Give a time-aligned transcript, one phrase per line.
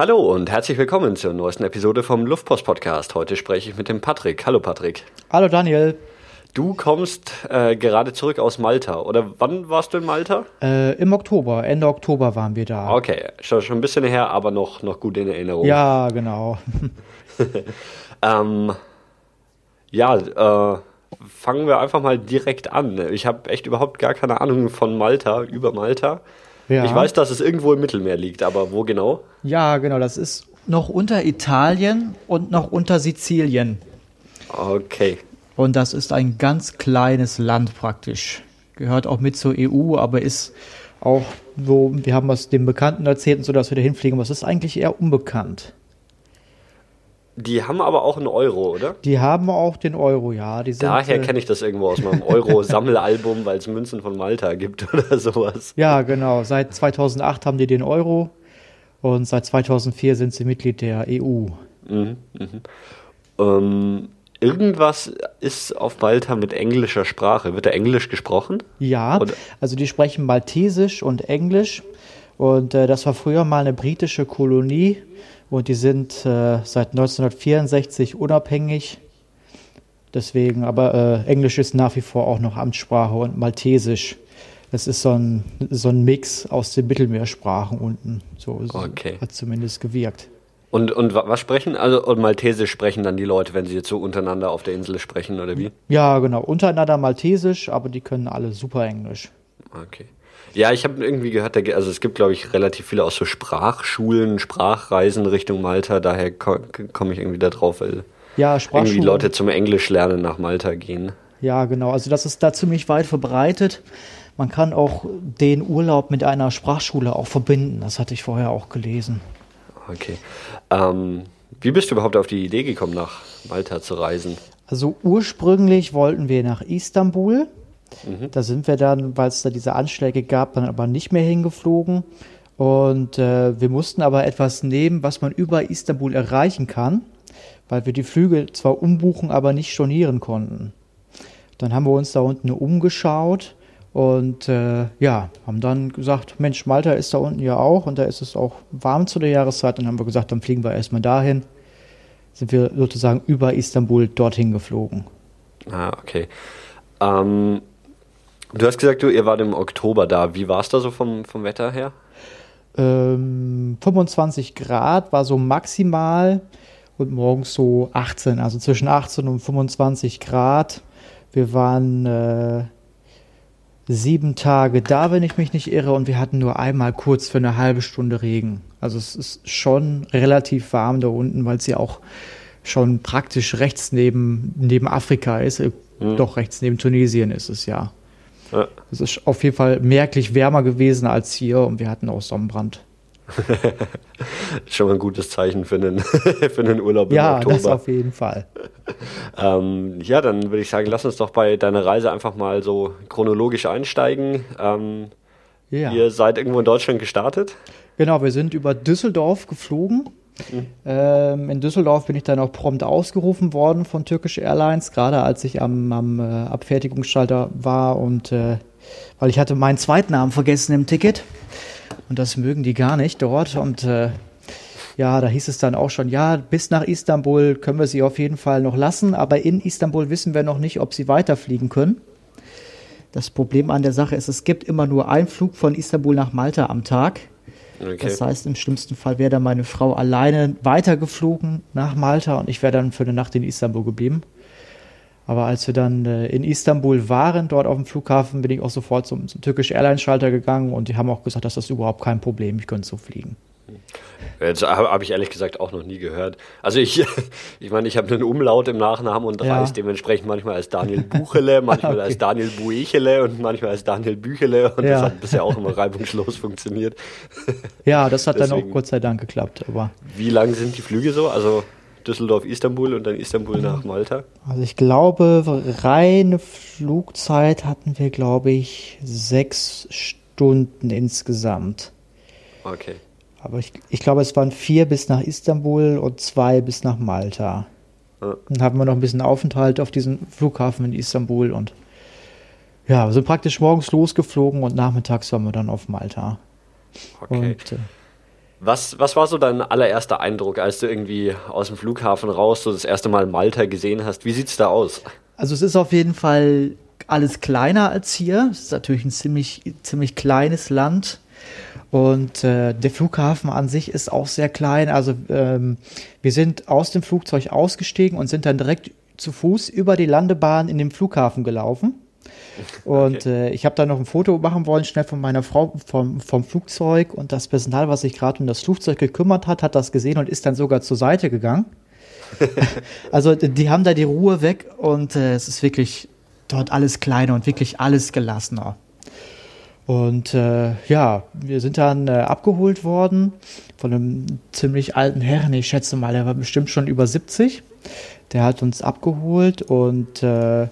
[0.00, 3.14] Hallo und herzlich willkommen zur neuesten Episode vom Luftpost Podcast.
[3.14, 4.46] Heute spreche ich mit dem Patrick.
[4.46, 5.04] Hallo Patrick.
[5.30, 5.94] Hallo Daniel.
[6.54, 8.98] Du kommst äh, gerade zurück aus Malta.
[8.98, 10.46] Oder wann warst du in Malta?
[10.62, 12.94] Äh, Im Oktober, Ende Oktober waren wir da.
[12.94, 15.66] Okay, schon, schon ein bisschen her, aber noch, noch gut in Erinnerung.
[15.66, 16.56] Ja, genau.
[18.22, 18.72] ähm,
[19.90, 20.78] ja, äh,
[21.28, 23.12] fangen wir einfach mal direkt an.
[23.12, 26.22] Ich habe echt überhaupt gar keine Ahnung von Malta, über Malta.
[26.70, 26.84] Ja.
[26.84, 29.24] Ich weiß, dass es irgendwo im Mittelmeer liegt, aber wo genau?
[29.42, 33.78] Ja, genau, das ist noch unter Italien und noch unter Sizilien.
[34.48, 35.18] Okay.
[35.56, 38.42] Und das ist ein ganz kleines Land praktisch.
[38.76, 40.54] Gehört auch mit zur EU, aber ist
[41.00, 41.24] auch
[41.62, 44.30] so, wir haben es dem Bekannten erzählt und so, dass wir da hinfliegen, aber es
[44.30, 45.72] ist eigentlich eher unbekannt.
[47.40, 48.94] Die haben aber auch einen Euro, oder?
[49.04, 50.62] Die haben auch den Euro, ja.
[50.62, 54.16] Die sind, Daher äh, kenne ich das irgendwo aus meinem Euro-Sammelalbum, weil es Münzen von
[54.16, 55.72] Malta gibt oder sowas.
[55.76, 56.44] Ja, genau.
[56.44, 58.30] Seit 2008 haben die den Euro
[59.02, 61.46] und seit 2004 sind sie Mitglied der EU.
[61.88, 62.60] Mhm, mhm.
[63.38, 64.08] Ähm,
[64.40, 67.54] irgendwas ist auf Malta mit englischer Sprache.
[67.54, 68.62] Wird da Englisch gesprochen?
[68.78, 71.82] Ja, Oder- also die sprechen Maltesisch und Englisch.
[72.36, 75.02] Und äh, das war früher mal eine britische Kolonie.
[75.50, 78.98] Und die sind äh, seit 1964 unabhängig.
[80.14, 84.16] Deswegen, aber äh, Englisch ist nach wie vor auch noch Amtssprache und Maltesisch.
[84.72, 88.22] Das ist so ein, so ein Mix aus den Mittelmeersprachen unten.
[88.38, 89.18] So so Okay.
[89.20, 90.28] hat zumindest gewirkt.
[90.70, 91.76] Und, und wa- was sprechen?
[91.76, 95.00] Also und Maltesisch sprechen dann die Leute, wenn sie jetzt so untereinander auf der Insel
[95.00, 95.72] sprechen, oder wie?
[95.88, 96.40] Ja, genau.
[96.40, 99.30] Untereinander Maltesisch, aber die können alle super Englisch.
[99.72, 100.06] Okay.
[100.52, 104.38] Ja, ich habe irgendwie gehört, also es gibt, glaube ich, relativ viele auch so Sprachschulen,
[104.38, 106.00] Sprachreisen Richtung Malta.
[106.00, 106.58] Daher ko-
[106.92, 108.04] komme ich irgendwie da drauf, weil
[108.36, 108.98] Ja, irgendwie.
[109.00, 111.12] Leute zum Englischlernen nach Malta gehen.
[111.40, 111.90] Ja, genau.
[111.90, 113.82] Also das ist da ziemlich weit verbreitet.
[114.36, 117.80] Man kann auch den Urlaub mit einer Sprachschule auch verbinden.
[117.80, 119.20] Das hatte ich vorher auch gelesen.
[119.88, 120.16] Okay.
[120.70, 121.22] Ähm,
[121.60, 124.36] wie bist du überhaupt auf die Idee gekommen, nach Malta zu reisen?
[124.66, 127.46] Also ursprünglich wollten wir nach Istanbul.
[128.30, 132.04] Da sind wir dann, weil es da diese Anschläge gab, dann aber nicht mehr hingeflogen.
[132.56, 137.02] Und äh, wir mussten aber etwas nehmen, was man über Istanbul erreichen kann,
[137.68, 140.72] weil wir die Flüge zwar umbuchen, aber nicht stornieren konnten.
[141.58, 143.54] Dann haben wir uns da unten umgeschaut
[143.92, 148.04] und äh, ja, haben dann gesagt, Mensch, Malta ist da unten ja auch und da
[148.04, 149.78] ist es auch warm zu der Jahreszeit.
[149.78, 151.42] Dann haben wir gesagt, dann fliegen wir erstmal dahin.
[152.32, 155.04] Sind wir sozusagen über Istanbul dorthin geflogen.
[155.70, 156.28] Ah, okay.
[157.00, 157.62] Ähm,
[158.54, 160.34] du hast gesagt, du, ihr wart im Oktober da.
[160.34, 161.92] Wie war es da so vom, vom Wetter her?
[162.76, 166.40] Ähm, 25 Grad war so maximal
[166.98, 170.82] und morgens so 18, also zwischen 18 und 25 Grad.
[171.32, 172.64] Wir waren äh,
[173.88, 177.38] sieben Tage da, wenn ich mich nicht irre, und wir hatten nur einmal kurz für
[177.38, 178.60] eine halbe Stunde Regen.
[178.80, 182.00] Also es ist schon relativ warm da unten, weil es ja auch
[182.62, 185.60] schon praktisch rechts neben, neben Afrika ist.
[185.60, 187.92] Äh, Doch rechts neben Tunesien ist es ja.
[188.52, 188.68] Ja.
[188.90, 192.84] Es ist auf jeden Fall merklich wärmer gewesen als hier und wir hatten auch Sonnenbrand.
[194.66, 197.74] Schon mal ein gutes Zeichen für einen, für einen Urlaub Ja, im das Oktober.
[197.76, 198.46] auf jeden Fall.
[199.38, 202.92] Ähm, ja, dann würde ich sagen, lass uns doch bei deiner Reise einfach mal so
[203.08, 204.44] chronologisch einsteigen.
[204.58, 205.10] Ähm,
[205.70, 205.92] Ja.
[205.92, 207.54] Ihr seid irgendwo in Deutschland gestartet?
[207.98, 210.10] Genau, wir sind über Düsseldorf geflogen.
[210.84, 215.44] Ähm, in Düsseldorf bin ich dann auch prompt ausgerufen worden von Turkish Airlines, gerade als
[215.44, 218.58] ich am, am äh, Abfertigungsschalter war und äh,
[219.18, 221.24] weil ich hatte meinen Zweitnamen vergessen im Ticket
[222.08, 224.10] und das mögen die gar nicht dort und äh,
[224.96, 228.18] ja, da hieß es dann auch schon, ja, bis nach Istanbul können wir sie auf
[228.18, 232.00] jeden Fall noch lassen, aber in Istanbul wissen wir noch nicht, ob sie weiterfliegen können.
[233.12, 236.32] Das Problem an der Sache ist, es gibt immer nur einen Flug von Istanbul nach
[236.32, 237.20] Malta am Tag.
[237.80, 237.96] Okay.
[238.00, 242.62] Das heißt, im schlimmsten Fall wäre dann meine Frau alleine weitergeflogen nach Malta und ich
[242.62, 244.22] wäre dann für eine Nacht in Istanbul geblieben.
[245.26, 248.70] Aber als wir dann äh, in Istanbul waren, dort auf dem Flughafen, bin ich auch
[248.70, 252.02] sofort zum, zum Turkish Airlines Schalter gegangen und die haben auch gesagt, dass das überhaupt
[252.02, 253.36] kein Problem, ich könnte so fliegen.
[254.40, 256.38] Jetzt habe hab ich ehrlich gesagt auch noch nie gehört.
[256.62, 257.04] Also ich,
[257.60, 259.58] ich meine, ich habe einen Umlaut im Nachnamen und Ja.
[259.60, 264.70] reise dementsprechend manchmal als Daniel Buchele, manchmal als Daniel Buechele und manchmal als Daniel Büchele
[264.74, 265.02] und das Ja.
[265.02, 266.96] hat bisher auch immer reibungslos funktioniert.
[267.84, 269.64] Ja, das hat dann Deswegen- auch Gott sei Dank geklappt.
[269.68, 271.28] Aber Wie lang sind die Flüge so?
[271.28, 271.64] Also
[272.06, 274.24] Düsseldorf, Istanbul und dann Istanbul nach Malta?
[274.48, 281.92] also ich glaube, reine Flugzeit hatten wir, glaube ich, sechs Stunden insgesamt.
[282.64, 282.94] Okay.
[283.42, 287.66] Aber ich, ich glaube, es waren vier bis nach Istanbul und zwei bis nach Malta.
[288.20, 288.36] Ja.
[288.48, 291.72] Dann haben wir noch ein bisschen Aufenthalt auf diesem Flughafen in Istanbul und
[292.86, 296.38] ja, wir sind praktisch morgens losgeflogen und nachmittags waren wir dann auf Malta.
[297.20, 297.52] Okay.
[297.52, 297.76] Und äh,
[298.58, 302.72] Was, was war so dein allererster Eindruck, als du irgendwie aus dem Flughafen raus so
[302.72, 304.24] das erste Mal Malta gesehen hast?
[304.24, 305.02] Wie sieht's da aus?
[305.36, 306.72] Also es ist auf jeden Fall
[307.06, 308.48] alles kleiner als hier.
[308.50, 311.20] Es ist natürlich ein ziemlich, ziemlich kleines Land.
[311.90, 314.88] Und äh, der Flughafen an sich ist auch sehr klein.
[314.88, 315.76] Also ähm,
[316.22, 320.68] wir sind aus dem Flugzeug ausgestiegen und sind dann direkt zu Fuß über die Landebahn
[320.68, 321.94] in den Flughafen gelaufen.
[322.84, 323.48] Und okay.
[323.48, 326.44] äh, ich habe da noch ein Foto machen wollen, schnell von meiner Frau vom, vom
[326.44, 327.14] Flugzeug.
[327.14, 330.28] Und das Personal, was sich gerade um das Flugzeug gekümmert hat, hat das gesehen und
[330.28, 331.64] ist dann sogar zur Seite gegangen.
[333.12, 336.08] also die haben da die Ruhe weg und äh, es ist wirklich
[336.46, 338.76] dort alles kleiner und wirklich alles gelassener.
[339.90, 343.32] Und äh, ja, wir sind dann äh, abgeholt worden
[343.76, 345.52] von einem ziemlich alten Herrn.
[345.52, 347.64] Ich schätze mal, der war bestimmt schon über 70.
[348.32, 350.68] Der hat uns abgeholt und äh,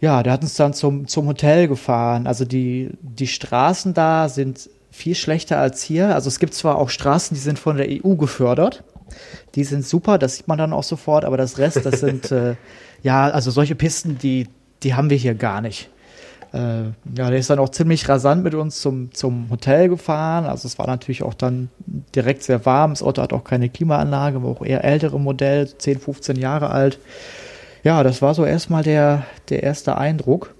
[0.00, 2.26] ja, der hat uns dann zum, zum Hotel gefahren.
[2.26, 6.12] Also die, die Straßen da sind viel schlechter als hier.
[6.12, 8.82] Also es gibt zwar auch Straßen, die sind von der EU gefördert.
[9.54, 12.56] Die sind super, das sieht man dann auch sofort, aber das Rest, das sind, äh,
[13.04, 14.48] ja, also solche Pisten, die,
[14.82, 15.90] die haben wir hier gar nicht.
[16.52, 16.84] Äh,
[17.16, 20.46] ja, der ist dann auch ziemlich rasant mit uns zum, zum Hotel gefahren.
[20.46, 21.70] Also es war natürlich auch dann
[22.14, 22.92] direkt sehr warm.
[22.92, 26.98] Das Auto hat auch keine Klimaanlage, war auch eher ältere Modell, 10, 15 Jahre alt
[27.82, 30.54] ja, das war so erstmal der, der erste Eindruck.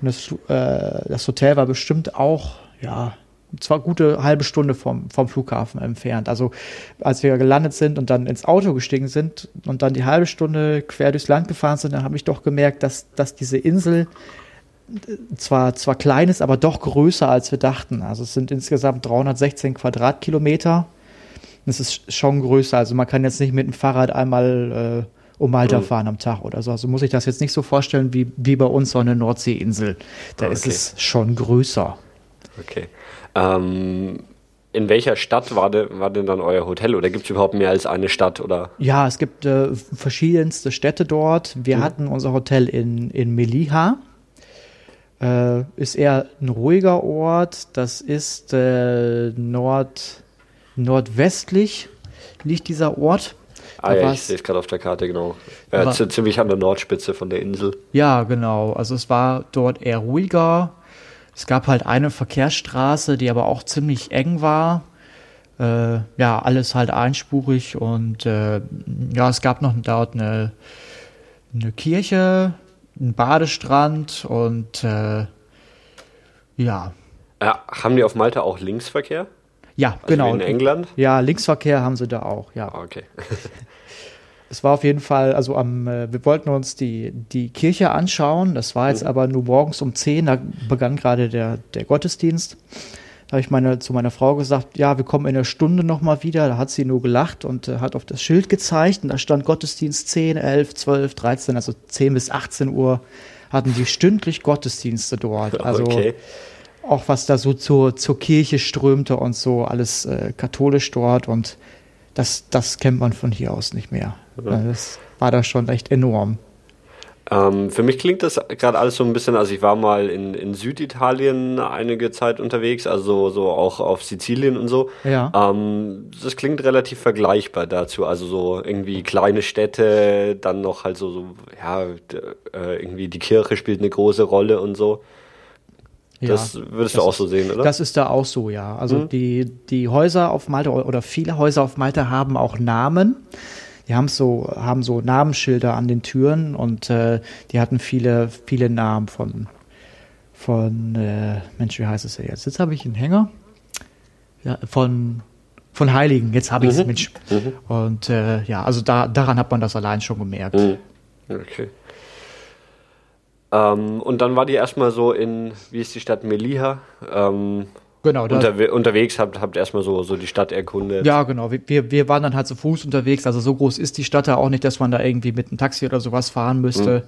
[0.00, 3.14] Und das, äh, das Hotel war bestimmt auch, ja,
[3.60, 6.28] zwar gute halbe Stunde vom, vom Flughafen entfernt.
[6.28, 6.50] Also
[7.00, 10.82] als wir gelandet sind und dann ins Auto gestiegen sind und dann die halbe Stunde
[10.82, 14.08] quer durchs Land gefahren sind, dann habe ich doch gemerkt, dass, dass diese Insel
[15.36, 18.02] zwar, zwar klein ist, aber doch größer, als wir dachten.
[18.02, 20.86] Also es sind insgesamt 316 Quadratkilometer.
[21.66, 22.78] Das ist schon größer.
[22.78, 25.84] Also man kann jetzt nicht mit dem Fahrrad einmal äh, um Malta mhm.
[25.84, 26.70] fahren am Tag oder so.
[26.70, 29.96] Also muss ich das jetzt nicht so vorstellen wie, wie bei uns so eine Nordseeinsel.
[30.36, 30.54] Da okay.
[30.54, 31.98] ist es schon größer.
[32.60, 32.86] Okay.
[33.34, 34.20] Ähm,
[34.72, 37.70] in welcher Stadt war, de, war denn dann euer Hotel oder gibt es überhaupt mehr
[37.70, 38.40] als eine Stadt?
[38.40, 38.70] Oder?
[38.78, 41.56] Ja, es gibt äh, verschiedenste Städte dort.
[41.62, 41.82] Wir mhm.
[41.82, 43.98] hatten unser Hotel in, in Melilla.
[45.20, 47.68] Äh, ist eher ein ruhiger Ort.
[47.72, 50.22] Das ist äh, nord,
[50.76, 51.88] nordwestlich
[52.44, 53.34] liegt dieser Ort.
[53.78, 55.36] Ah ja, ich sehe es gerade auf der Karte, genau.
[55.72, 57.76] Ja, ziemlich an der Nordspitze von der Insel.
[57.92, 58.72] Ja, genau.
[58.72, 60.72] Also es war dort eher ruhiger.
[61.34, 64.84] Es gab halt eine Verkehrsstraße, die aber auch ziemlich eng war.
[65.58, 68.60] Äh, ja, alles halt einspurig und äh,
[69.14, 70.52] ja, es gab noch dort eine,
[71.54, 72.54] eine Kirche,
[72.98, 75.26] einen Badestrand und äh,
[76.56, 76.92] ja.
[77.42, 77.64] ja.
[77.70, 79.26] Haben die auf Malta auch Linksverkehr?
[79.76, 80.34] Ja, also genau.
[80.34, 80.88] in England?
[80.96, 82.68] Ja, Linksverkehr haben sie da auch, ja.
[82.68, 83.04] Ah, okay.
[84.50, 88.54] es war auf jeden Fall, also am, äh, wir wollten uns die, die Kirche anschauen.
[88.54, 89.08] Das war jetzt mhm.
[89.08, 90.38] aber nur morgens um 10, da
[90.68, 92.56] begann gerade der, der Gottesdienst.
[93.28, 96.22] Da habe ich meine, zu meiner Frau gesagt, ja, wir kommen in einer Stunde nochmal
[96.22, 96.48] wieder.
[96.48, 99.02] Da hat sie nur gelacht und äh, hat auf das Schild gezeigt.
[99.02, 103.00] Und da stand Gottesdienst 10, 11, 12, 13, also 10 bis 18 Uhr
[103.50, 105.60] hatten die stündlich Gottesdienste dort.
[105.64, 106.14] Also okay
[106.88, 111.58] auch was da so zur, zur Kirche strömte und so, alles äh, katholisch dort und
[112.14, 114.16] das, das kennt man von hier aus nicht mehr.
[114.42, 114.58] Ja.
[114.62, 116.38] Das war da schon echt enorm.
[117.28, 120.34] Ähm, für mich klingt das gerade alles so ein bisschen, also ich war mal in,
[120.34, 124.90] in Süditalien einige Zeit unterwegs, also so auch auf Sizilien und so.
[125.02, 125.32] Ja.
[125.34, 131.10] Ähm, das klingt relativ vergleichbar dazu, also so irgendwie kleine Städte, dann noch halt so,
[131.10, 131.26] so
[131.60, 135.02] ja, äh, irgendwie die Kirche spielt eine große Rolle und so.
[136.20, 137.64] Das ja, würdest das du auch so sehen, oder?
[137.64, 138.76] Das ist da auch so, ja.
[138.76, 139.08] Also mhm.
[139.08, 143.16] die, die Häuser auf Malta oder viele Häuser auf Malta haben auch Namen.
[143.88, 147.20] Die haben so, haben so Namensschilder an den Türen und äh,
[147.52, 149.46] die hatten viele, viele Namen von,
[150.32, 152.46] von äh, Mensch, wie heißt es denn jetzt?
[152.46, 153.30] Jetzt habe ich einen Hänger.
[154.42, 155.22] Ja, von,
[155.72, 156.86] von Heiligen, jetzt habe ich es, mhm.
[156.86, 157.12] Mensch.
[157.30, 157.52] Mhm.
[157.68, 160.56] Und äh, ja, also da, daran hat man das allein schon gemerkt.
[160.56, 160.78] Mhm.
[161.28, 161.68] Okay.
[163.52, 166.78] Ähm, und dann war die erstmal so in, wie ist die Stadt, Melilla?
[167.12, 167.66] Ähm,
[168.12, 168.24] genau.
[168.24, 171.06] Unterwe unterwegs, habt, habt erstmal so, so die Stadt erkundet.
[171.06, 171.50] Ja, genau.
[171.50, 173.26] Wir, wir waren dann halt zu Fuß unterwegs.
[173.26, 175.58] Also so groß ist die Stadt ja auch nicht, dass man da irgendwie mit einem
[175.58, 177.04] Taxi oder sowas fahren müsste.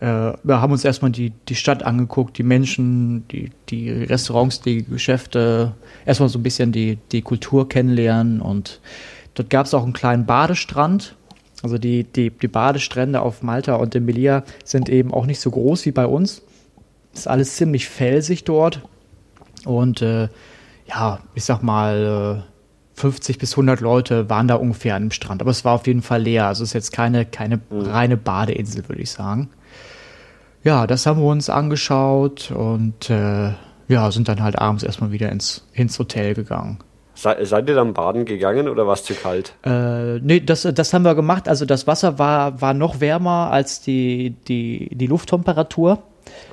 [0.00, 0.06] Mhm.
[0.06, 4.84] Äh, wir haben uns erstmal die, die Stadt angeguckt, die Menschen, die, die Restaurants, die
[4.84, 5.74] Geschäfte,
[6.06, 8.80] erstmal so ein bisschen die, die Kultur kennenlernen und
[9.34, 11.16] dort gab es auch einen kleinen Badestrand
[11.62, 15.50] also die, die, die Badestrände auf Malta und in Melilla sind eben auch nicht so
[15.50, 16.42] groß wie bei uns.
[17.12, 18.82] Ist alles ziemlich felsig dort.
[19.64, 20.28] Und äh,
[20.86, 22.44] ja, ich sag mal,
[22.94, 25.40] 50 äh, bis 100 Leute waren da ungefähr an dem Strand.
[25.40, 26.46] Aber es war auf jeden Fall leer.
[26.46, 27.82] Also es ist jetzt keine, keine mhm.
[27.82, 29.50] reine Badeinsel, würde ich sagen.
[30.64, 33.52] Ja, das haben wir uns angeschaut und äh,
[33.88, 36.78] ja, sind dann halt abends erstmal wieder ins, ins Hotel gegangen.
[37.14, 39.54] Se, seid ihr dann baden gegangen oder war es zu kalt?
[39.64, 41.48] Äh, nee, das, das haben wir gemacht.
[41.48, 46.02] Also das Wasser war, war noch wärmer als die, die, die Lufttemperatur.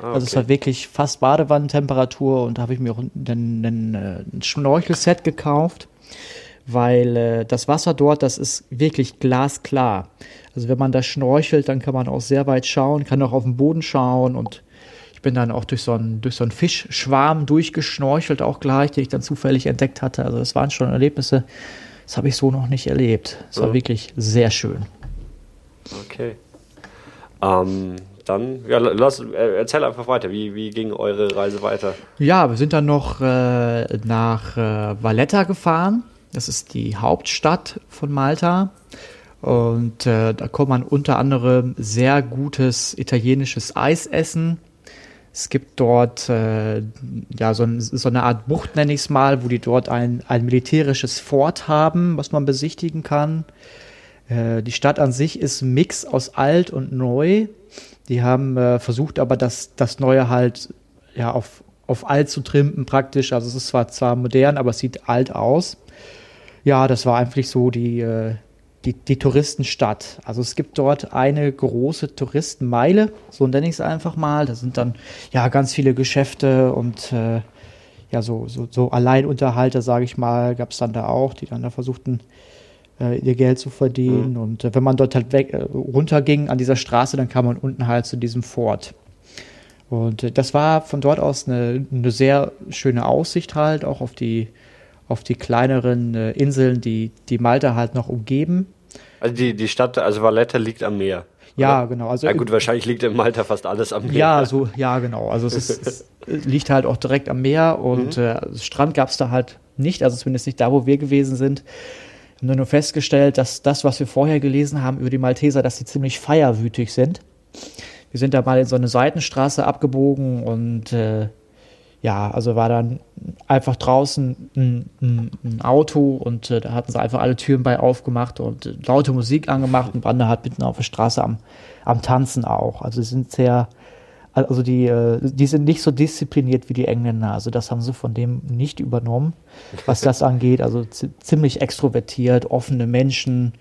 [0.01, 0.13] Ah, okay.
[0.13, 5.23] Also es war wirklich fast Badewannentemperatur und da habe ich mir auch ein, ein Schnorchelset
[5.23, 5.87] gekauft,
[6.67, 10.09] weil äh, das Wasser dort, das ist wirklich glasklar.
[10.55, 13.43] Also wenn man da schnorchelt, dann kann man auch sehr weit schauen, kann auch auf
[13.43, 14.63] den Boden schauen und
[15.13, 19.01] ich bin dann auch durch so einen, durch so einen Fischschwarm durchgeschnorchelt, auch gleich, den
[19.03, 20.23] ich dann zufällig entdeckt hatte.
[20.23, 21.43] Also das waren schon Erlebnisse,
[22.05, 23.43] das habe ich so noch nicht erlebt.
[23.49, 24.85] Es war wirklich sehr schön.
[26.05, 26.35] Okay.
[27.41, 30.31] Ähm, dann, ja, lass, äh, erzähl einfach weiter.
[30.31, 31.95] Wie, wie ging eure Reise weiter?
[32.19, 36.03] Ja, wir sind dann noch äh, nach äh, Valletta gefahren.
[36.33, 38.71] Das ist die Hauptstadt von Malta.
[39.41, 44.57] Und äh, da kann man unter anderem sehr gutes italienisches Eis essen.
[45.31, 46.81] Es gibt dort äh,
[47.37, 50.23] ja, so, ein, so, eine Art Bucht, nenne ich es mal, wo die dort ein,
[50.27, 53.43] ein militärisches Fort haben, was man besichtigen kann.
[54.29, 57.47] Äh, die Stadt an sich ist ein Mix aus alt und neu.
[58.09, 60.73] Die haben äh, versucht, aber das, das Neue halt
[61.15, 63.33] ja, auf, auf alt zu trimpen praktisch.
[63.33, 65.77] Also es ist zwar, zwar modern, aber es sieht alt aus.
[66.63, 68.35] Ja, das war eigentlich so die, äh,
[68.85, 70.19] die, die Touristenstadt.
[70.23, 74.45] Also es gibt dort eine große Touristenmeile, so nenne ich es einfach mal.
[74.45, 74.95] Da sind dann
[75.31, 77.41] ja ganz viele Geschäfte und äh,
[78.11, 81.63] ja, so, so, so Alleinunterhalter, sage ich mal, gab es dann da auch, die dann
[81.63, 82.19] da versuchten,
[82.99, 84.31] ihr Geld zu verdienen.
[84.31, 84.37] Mhm.
[84.37, 87.57] Und äh, wenn man dort halt weg, äh, runterging an dieser Straße, dann kam man
[87.57, 88.93] unten halt zu diesem Fort.
[89.89, 94.13] Und äh, das war von dort aus eine, eine sehr schöne Aussicht halt, auch auf
[94.13, 94.49] die,
[95.07, 98.67] auf die kleineren äh, Inseln, die, die Malta halt noch umgeben.
[99.19, 101.25] Also die, die Stadt, also Valletta liegt am Meer.
[101.57, 101.87] Ja, oder?
[101.87, 102.09] genau.
[102.09, 104.13] Also, ja gut, wahrscheinlich liegt in Malta fast alles am Meer.
[104.13, 105.29] Ja, so, ja, genau.
[105.29, 106.05] Also es, ist, es
[106.45, 108.23] liegt halt auch direkt am Meer und mhm.
[108.23, 111.63] äh, Strand gab es da halt nicht, also zumindest nicht da, wo wir gewesen sind.
[112.41, 115.77] Wir haben nur festgestellt, dass das, was wir vorher gelesen haben über die Malteser, dass
[115.77, 117.21] sie ziemlich feierwütig sind.
[118.11, 121.29] Wir sind da mal in so eine Seitenstraße abgebogen und äh,
[122.01, 122.99] ja, also war dann
[123.47, 127.79] einfach draußen ein, ein, ein Auto und äh, da hatten sie einfach alle Türen bei
[127.79, 131.37] aufgemacht und äh, laute Musik angemacht und waren da halt mitten auf der Straße am,
[131.83, 132.83] am Tanzen auch.
[132.83, 133.69] Also sie sind sehr,
[134.35, 137.31] also die, äh, die sind nicht so diszipliniert wie die Engländer.
[137.31, 139.33] Also das haben sie von dem nicht übernommen,
[139.85, 140.61] was das angeht.
[140.61, 140.85] Also
[141.19, 143.53] ziemlich extrovertiert, offene Menschen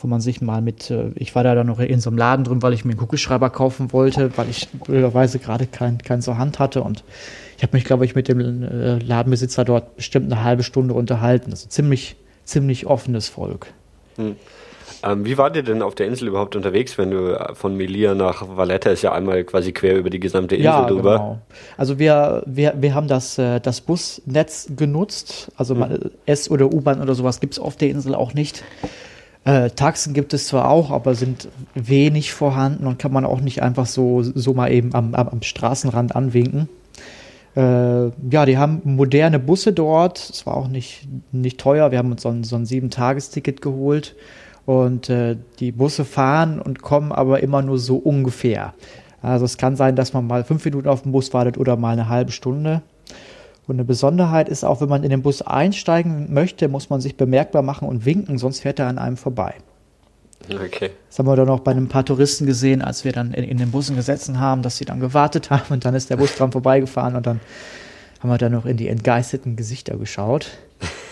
[0.00, 2.44] wo man sich mal mit, äh, ich war da dann noch in so einem Laden
[2.44, 6.38] drin, weil ich mir einen Kugelschreiber kaufen wollte, weil ich blöderweise gerade keinen kein zur
[6.38, 7.04] Hand hatte und
[7.56, 11.50] ich habe mich, glaube ich, mit dem äh, Ladenbesitzer dort bestimmt eine halbe Stunde unterhalten.
[11.50, 13.72] Also ziemlich, ziemlich offenes Volk.
[14.14, 14.36] Hm.
[15.02, 18.14] Ähm, wie wart ihr denn auf der Insel überhaupt unterwegs, wenn du äh, von Melia
[18.14, 21.12] nach Valletta ist ja einmal quasi quer über die gesamte Insel ja, drüber?
[21.12, 21.38] Genau.
[21.76, 25.50] Also wir, wir, wir haben das, das Busnetz genutzt.
[25.56, 26.10] Also hm.
[26.26, 28.64] S- oder U-Bahn oder sowas gibt es auf der Insel auch nicht.
[29.44, 33.62] Äh, Taxen gibt es zwar auch, aber sind wenig vorhanden und kann man auch nicht
[33.62, 36.68] einfach so, so mal eben am, am, am Straßenrand anwinken.
[37.56, 37.60] Äh,
[38.30, 40.18] ja, die haben moderne Busse dort.
[40.18, 41.90] Es war auch nicht, nicht teuer.
[41.90, 44.16] Wir haben uns so ein, so ein Sieben-Tages-Ticket geholt.
[44.68, 48.74] Und äh, die Busse fahren und kommen aber immer nur so ungefähr.
[49.22, 51.94] Also es kann sein, dass man mal fünf Minuten auf den Bus wartet oder mal
[51.94, 52.82] eine halbe Stunde.
[53.66, 57.16] Und eine Besonderheit ist auch, wenn man in den Bus einsteigen möchte, muss man sich
[57.16, 59.54] bemerkbar machen und winken, sonst fährt er an einem vorbei.
[60.50, 60.90] Okay.
[61.08, 63.56] Das haben wir dann auch bei ein paar Touristen gesehen, als wir dann in, in
[63.56, 66.52] den Bussen gesessen haben, dass sie dann gewartet haben und dann ist der Bus dran
[66.52, 67.40] vorbeigefahren und dann
[68.20, 70.50] haben wir dann noch in die entgeisterten Gesichter geschaut.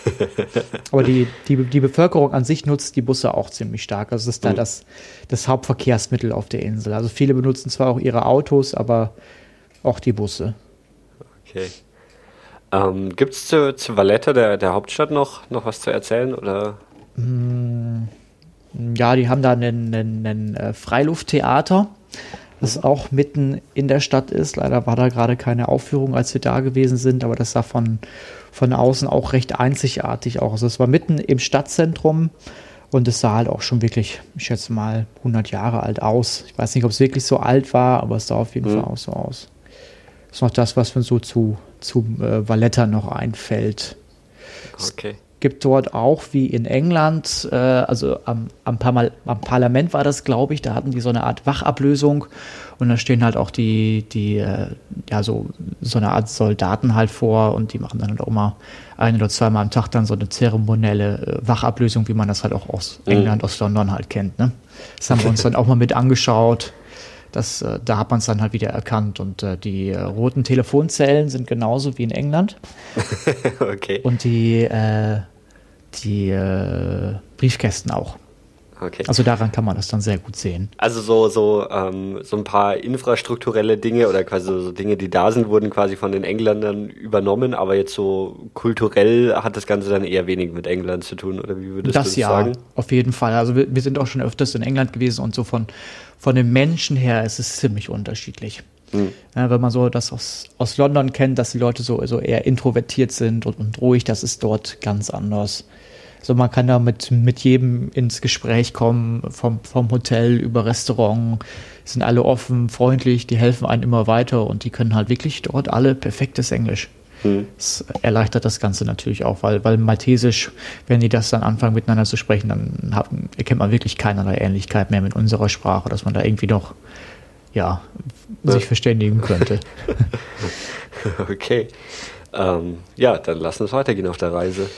[0.92, 4.12] Aber die, die, die Bevölkerung an sich nutzt die Busse auch ziemlich stark.
[4.12, 4.56] Also es ist da mhm.
[4.56, 4.84] das,
[5.28, 6.92] das Hauptverkehrsmittel auf der Insel.
[6.92, 9.12] Also viele benutzen zwar auch ihre Autos, aber
[9.82, 10.54] auch die Busse.
[11.48, 11.66] Okay.
[12.72, 16.34] Ähm, Gibt es zu, zu Valletta, der, der Hauptstadt, noch, noch was zu erzählen?
[16.34, 16.78] Oder?
[17.16, 18.08] Mm,
[18.96, 21.88] ja, die haben da ein, ein Freilufttheater,
[22.60, 24.56] das auch mitten in der Stadt ist.
[24.56, 27.98] Leider war da gerade keine Aufführung, als wir da gewesen sind, aber das sah von,
[28.50, 30.52] von außen auch recht einzigartig aus.
[30.52, 32.30] Also es war mitten im Stadtzentrum
[32.90, 36.44] und es sah halt auch schon wirklich, ich schätze mal, 100 Jahre alt aus.
[36.46, 38.80] Ich weiß nicht, ob es wirklich so alt war, aber es sah auf jeden mhm.
[38.80, 39.48] Fall auch so aus.
[40.28, 43.96] Das ist noch das, was mir so zu zu äh, Valletta noch einfällt.
[44.74, 45.16] Okay.
[45.46, 50.02] Es gibt dort auch wie in England, äh, also am, am, Par am, Parlament war
[50.02, 52.26] das, glaube ich, da hatten die so eine Art Wachablösung
[52.78, 54.68] und da stehen halt auch die, die äh,
[55.10, 55.46] ja, so,
[55.80, 58.56] so eine Art Soldaten halt vor und die machen dann halt auch mal
[58.96, 62.52] ein oder zweimal am Tag dann so eine zeremonielle äh, Wachablösung, wie man das halt
[62.52, 63.12] auch aus mhm.
[63.12, 64.38] England, aus London halt kennt.
[64.38, 64.52] Ne?
[64.96, 66.72] Das haben wir uns dann auch mal mit angeschaut
[67.32, 69.20] Das, äh, da hat man es dann halt wieder erkannt.
[69.20, 72.56] Und äh, die äh, roten Telefonzellen sind genauso wie in England.
[73.60, 74.00] okay.
[74.02, 75.20] Und die, äh,
[76.04, 78.16] die äh, Briefkästen auch.
[78.80, 79.04] Okay.
[79.06, 80.68] Also daran kann man das dann sehr gut sehen.
[80.76, 85.32] Also so, so, ähm, so ein paar infrastrukturelle Dinge oder quasi so Dinge, die da
[85.32, 90.04] sind, wurden quasi von den Engländern übernommen, aber jetzt so kulturell hat das Ganze dann
[90.04, 92.52] eher wenig mit England zu tun, oder wie würdest das du das ja, sagen?
[92.74, 93.32] auf jeden Fall.
[93.32, 95.66] Also wir, wir sind auch schon öfters in England gewesen und so von,
[96.18, 98.62] von den Menschen her ist es ziemlich unterschiedlich.
[98.90, 99.12] Hm.
[99.34, 102.46] Ja, wenn man so das aus, aus London kennt, dass die Leute so, so eher
[102.46, 105.64] introvertiert sind und, und ruhig, das ist dort ganz anders.
[106.26, 111.38] So, man kann da mit, mit jedem ins Gespräch kommen, vom, vom Hotel über Restaurant,
[111.84, 115.72] sind alle offen, freundlich, die helfen einem immer weiter und die können halt wirklich dort
[115.72, 116.88] alle perfektes Englisch.
[117.22, 117.46] Hm.
[117.56, 120.50] Das erleichtert das Ganze natürlich auch, weil, weil Maltesisch,
[120.88, 124.90] wenn die das dann anfangen miteinander zu sprechen, dann hat, erkennt man wirklich keinerlei Ähnlichkeit
[124.90, 126.74] mehr mit unserer Sprache, dass man da irgendwie doch
[127.52, 127.82] ja,
[128.42, 129.60] sich verständigen könnte.
[131.30, 131.68] Okay.
[132.32, 134.68] Ähm, ja, dann lass uns weitergehen auf der Reise.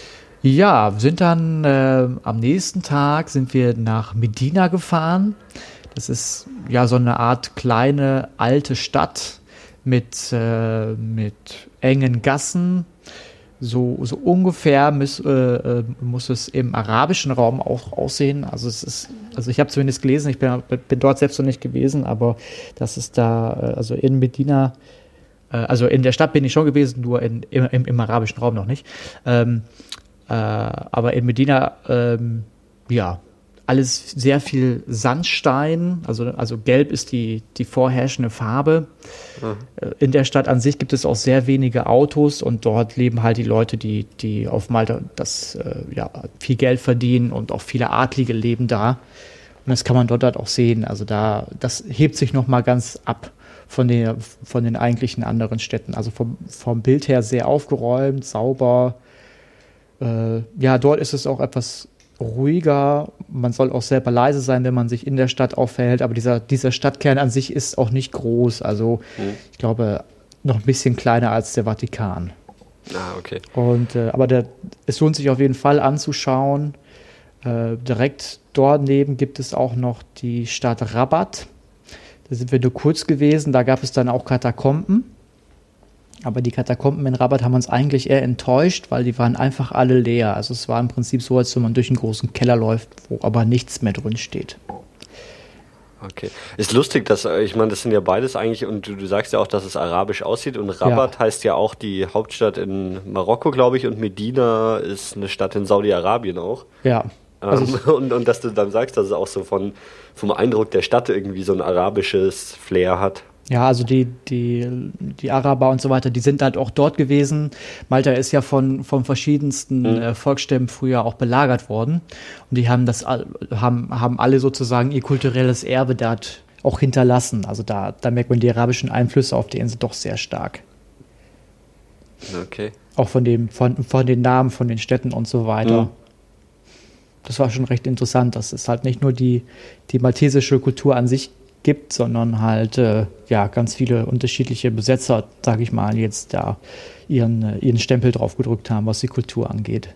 [0.42, 5.35] Ja, sind dann äh, am nächsten Tag sind wir nach Medina gefahren.
[5.97, 9.40] Das ist ja so eine Art kleine alte Stadt
[9.83, 11.35] mit, äh, mit
[11.80, 12.87] engen Gassen.
[13.61, 18.45] So, so ungefähr muss, äh, äh, muss es im arabischen Raum auch aussehen.
[18.45, 21.61] Also es ist, also ich habe zumindest gelesen, ich bin, bin dort selbst noch nicht
[21.61, 22.37] gewesen, aber
[22.76, 24.75] das ist da, äh, also in Medina,
[25.50, 28.38] äh, also in der Stadt bin ich schon gewesen, nur in, im, im, im arabischen
[28.38, 28.87] Raum noch nicht.
[29.26, 32.44] Ähm, äh, aber in Medina, ähm,
[32.90, 33.20] ja,
[33.68, 38.87] alles sehr viel Sandstein, also, also gelb ist die, die vorherrschende Farbe.
[39.76, 43.23] Äh, In der Stadt an sich gibt es auch sehr wenige Autos und dort leben
[43.23, 47.61] halt die Leute, die, die auf Malta das, äh, ja, viel Geld verdienen und auch
[47.61, 49.00] viele Adlige leben da.
[49.66, 50.87] Und das kann man dort halt auch sehen.
[50.87, 53.32] Also da, das hebt sich nochmal ganz ab
[53.66, 55.92] von, der, von den eigentlichen anderen Städten.
[55.92, 58.94] Also vom, vom Bild her sehr aufgeräumt, sauber.
[60.00, 61.88] Äh, ja, dort ist es auch etwas
[62.21, 63.12] ruhiger.
[63.28, 66.02] Man soll auch selber leise sein, wenn man sich in der Stadt aufhält.
[66.02, 68.63] Aber dieser, dieser Stadtkern an sich ist auch nicht groß.
[68.63, 69.34] Also Hm.
[69.52, 70.04] ich glaube,
[70.43, 72.32] noch ein bisschen kleiner als der Vatikan.
[72.95, 73.41] Ah, okay.
[73.54, 74.47] Und, äh, aber der,
[74.87, 76.75] es lohnt sich auf jeden Fall anzuschauen.
[77.45, 81.47] Äh, direkt dort neben gibt es auch noch die Stadt Rabat.
[82.28, 83.52] Da sind wir nur kurz gewesen.
[83.52, 85.04] Da gab es dann auch Katakomben.
[86.25, 90.00] Aber die Katakomben in Rabat haben uns eigentlich eher enttäuscht, weil die waren einfach alle
[90.00, 90.35] leer.
[90.35, 93.19] Also es war im Prinzip so, als wenn man durch einen großen Keller läuft, wo
[93.23, 94.57] aber nichts mehr drin steht.
[96.04, 96.31] Okay.
[96.57, 99.33] Ist lustig, dass, äh, ich meine, das sind ja beides eigentlich, und du, du sagst
[99.33, 103.50] ja auch, dass es arabisch aussieht, und Rabat heißt ja auch die Hauptstadt in Marokko,
[103.50, 106.67] glaube ich, und Medina ist eine Stadt in Saudi-Arabien auch.
[106.85, 107.04] Ja.
[107.41, 109.73] Also Ähm, und, und dass du dann sagst, dass es auch so von,
[110.15, 113.23] vom Eindruck der Stadt irgendwie so ein arabisches Flair hat.
[113.50, 114.69] Ja, also die, die,
[115.00, 117.50] die Araber und so weiter, die sind halt auch dort gewesen.
[117.89, 122.02] Malta ist ja von, von verschiedensten äh, Volksstämmen früher auch belagert worden.
[122.50, 127.47] Und die haben das, all- haben, haben alle sozusagen ihr kulturelles Erbe dort auch hinterlassen.
[127.47, 130.61] Also da, da merkt man die arabischen Einflüsse auf die Insel doch sehr stark.
[132.43, 132.73] Okay.
[132.97, 135.84] Auch von dem, von, von den Namen, von den Städten und so weiter.
[135.84, 135.89] Mhm.
[137.23, 139.43] Das war schon recht interessant, dass es halt nicht nur die,
[139.91, 141.30] die maltesische Kultur an sich
[141.69, 146.57] gibt, sondern halt äh, ja ganz viele unterschiedliche Besetzer, sage ich mal, jetzt da
[147.09, 149.95] ihren, äh, ihren Stempel drauf gedrückt haben, was die Kultur angeht.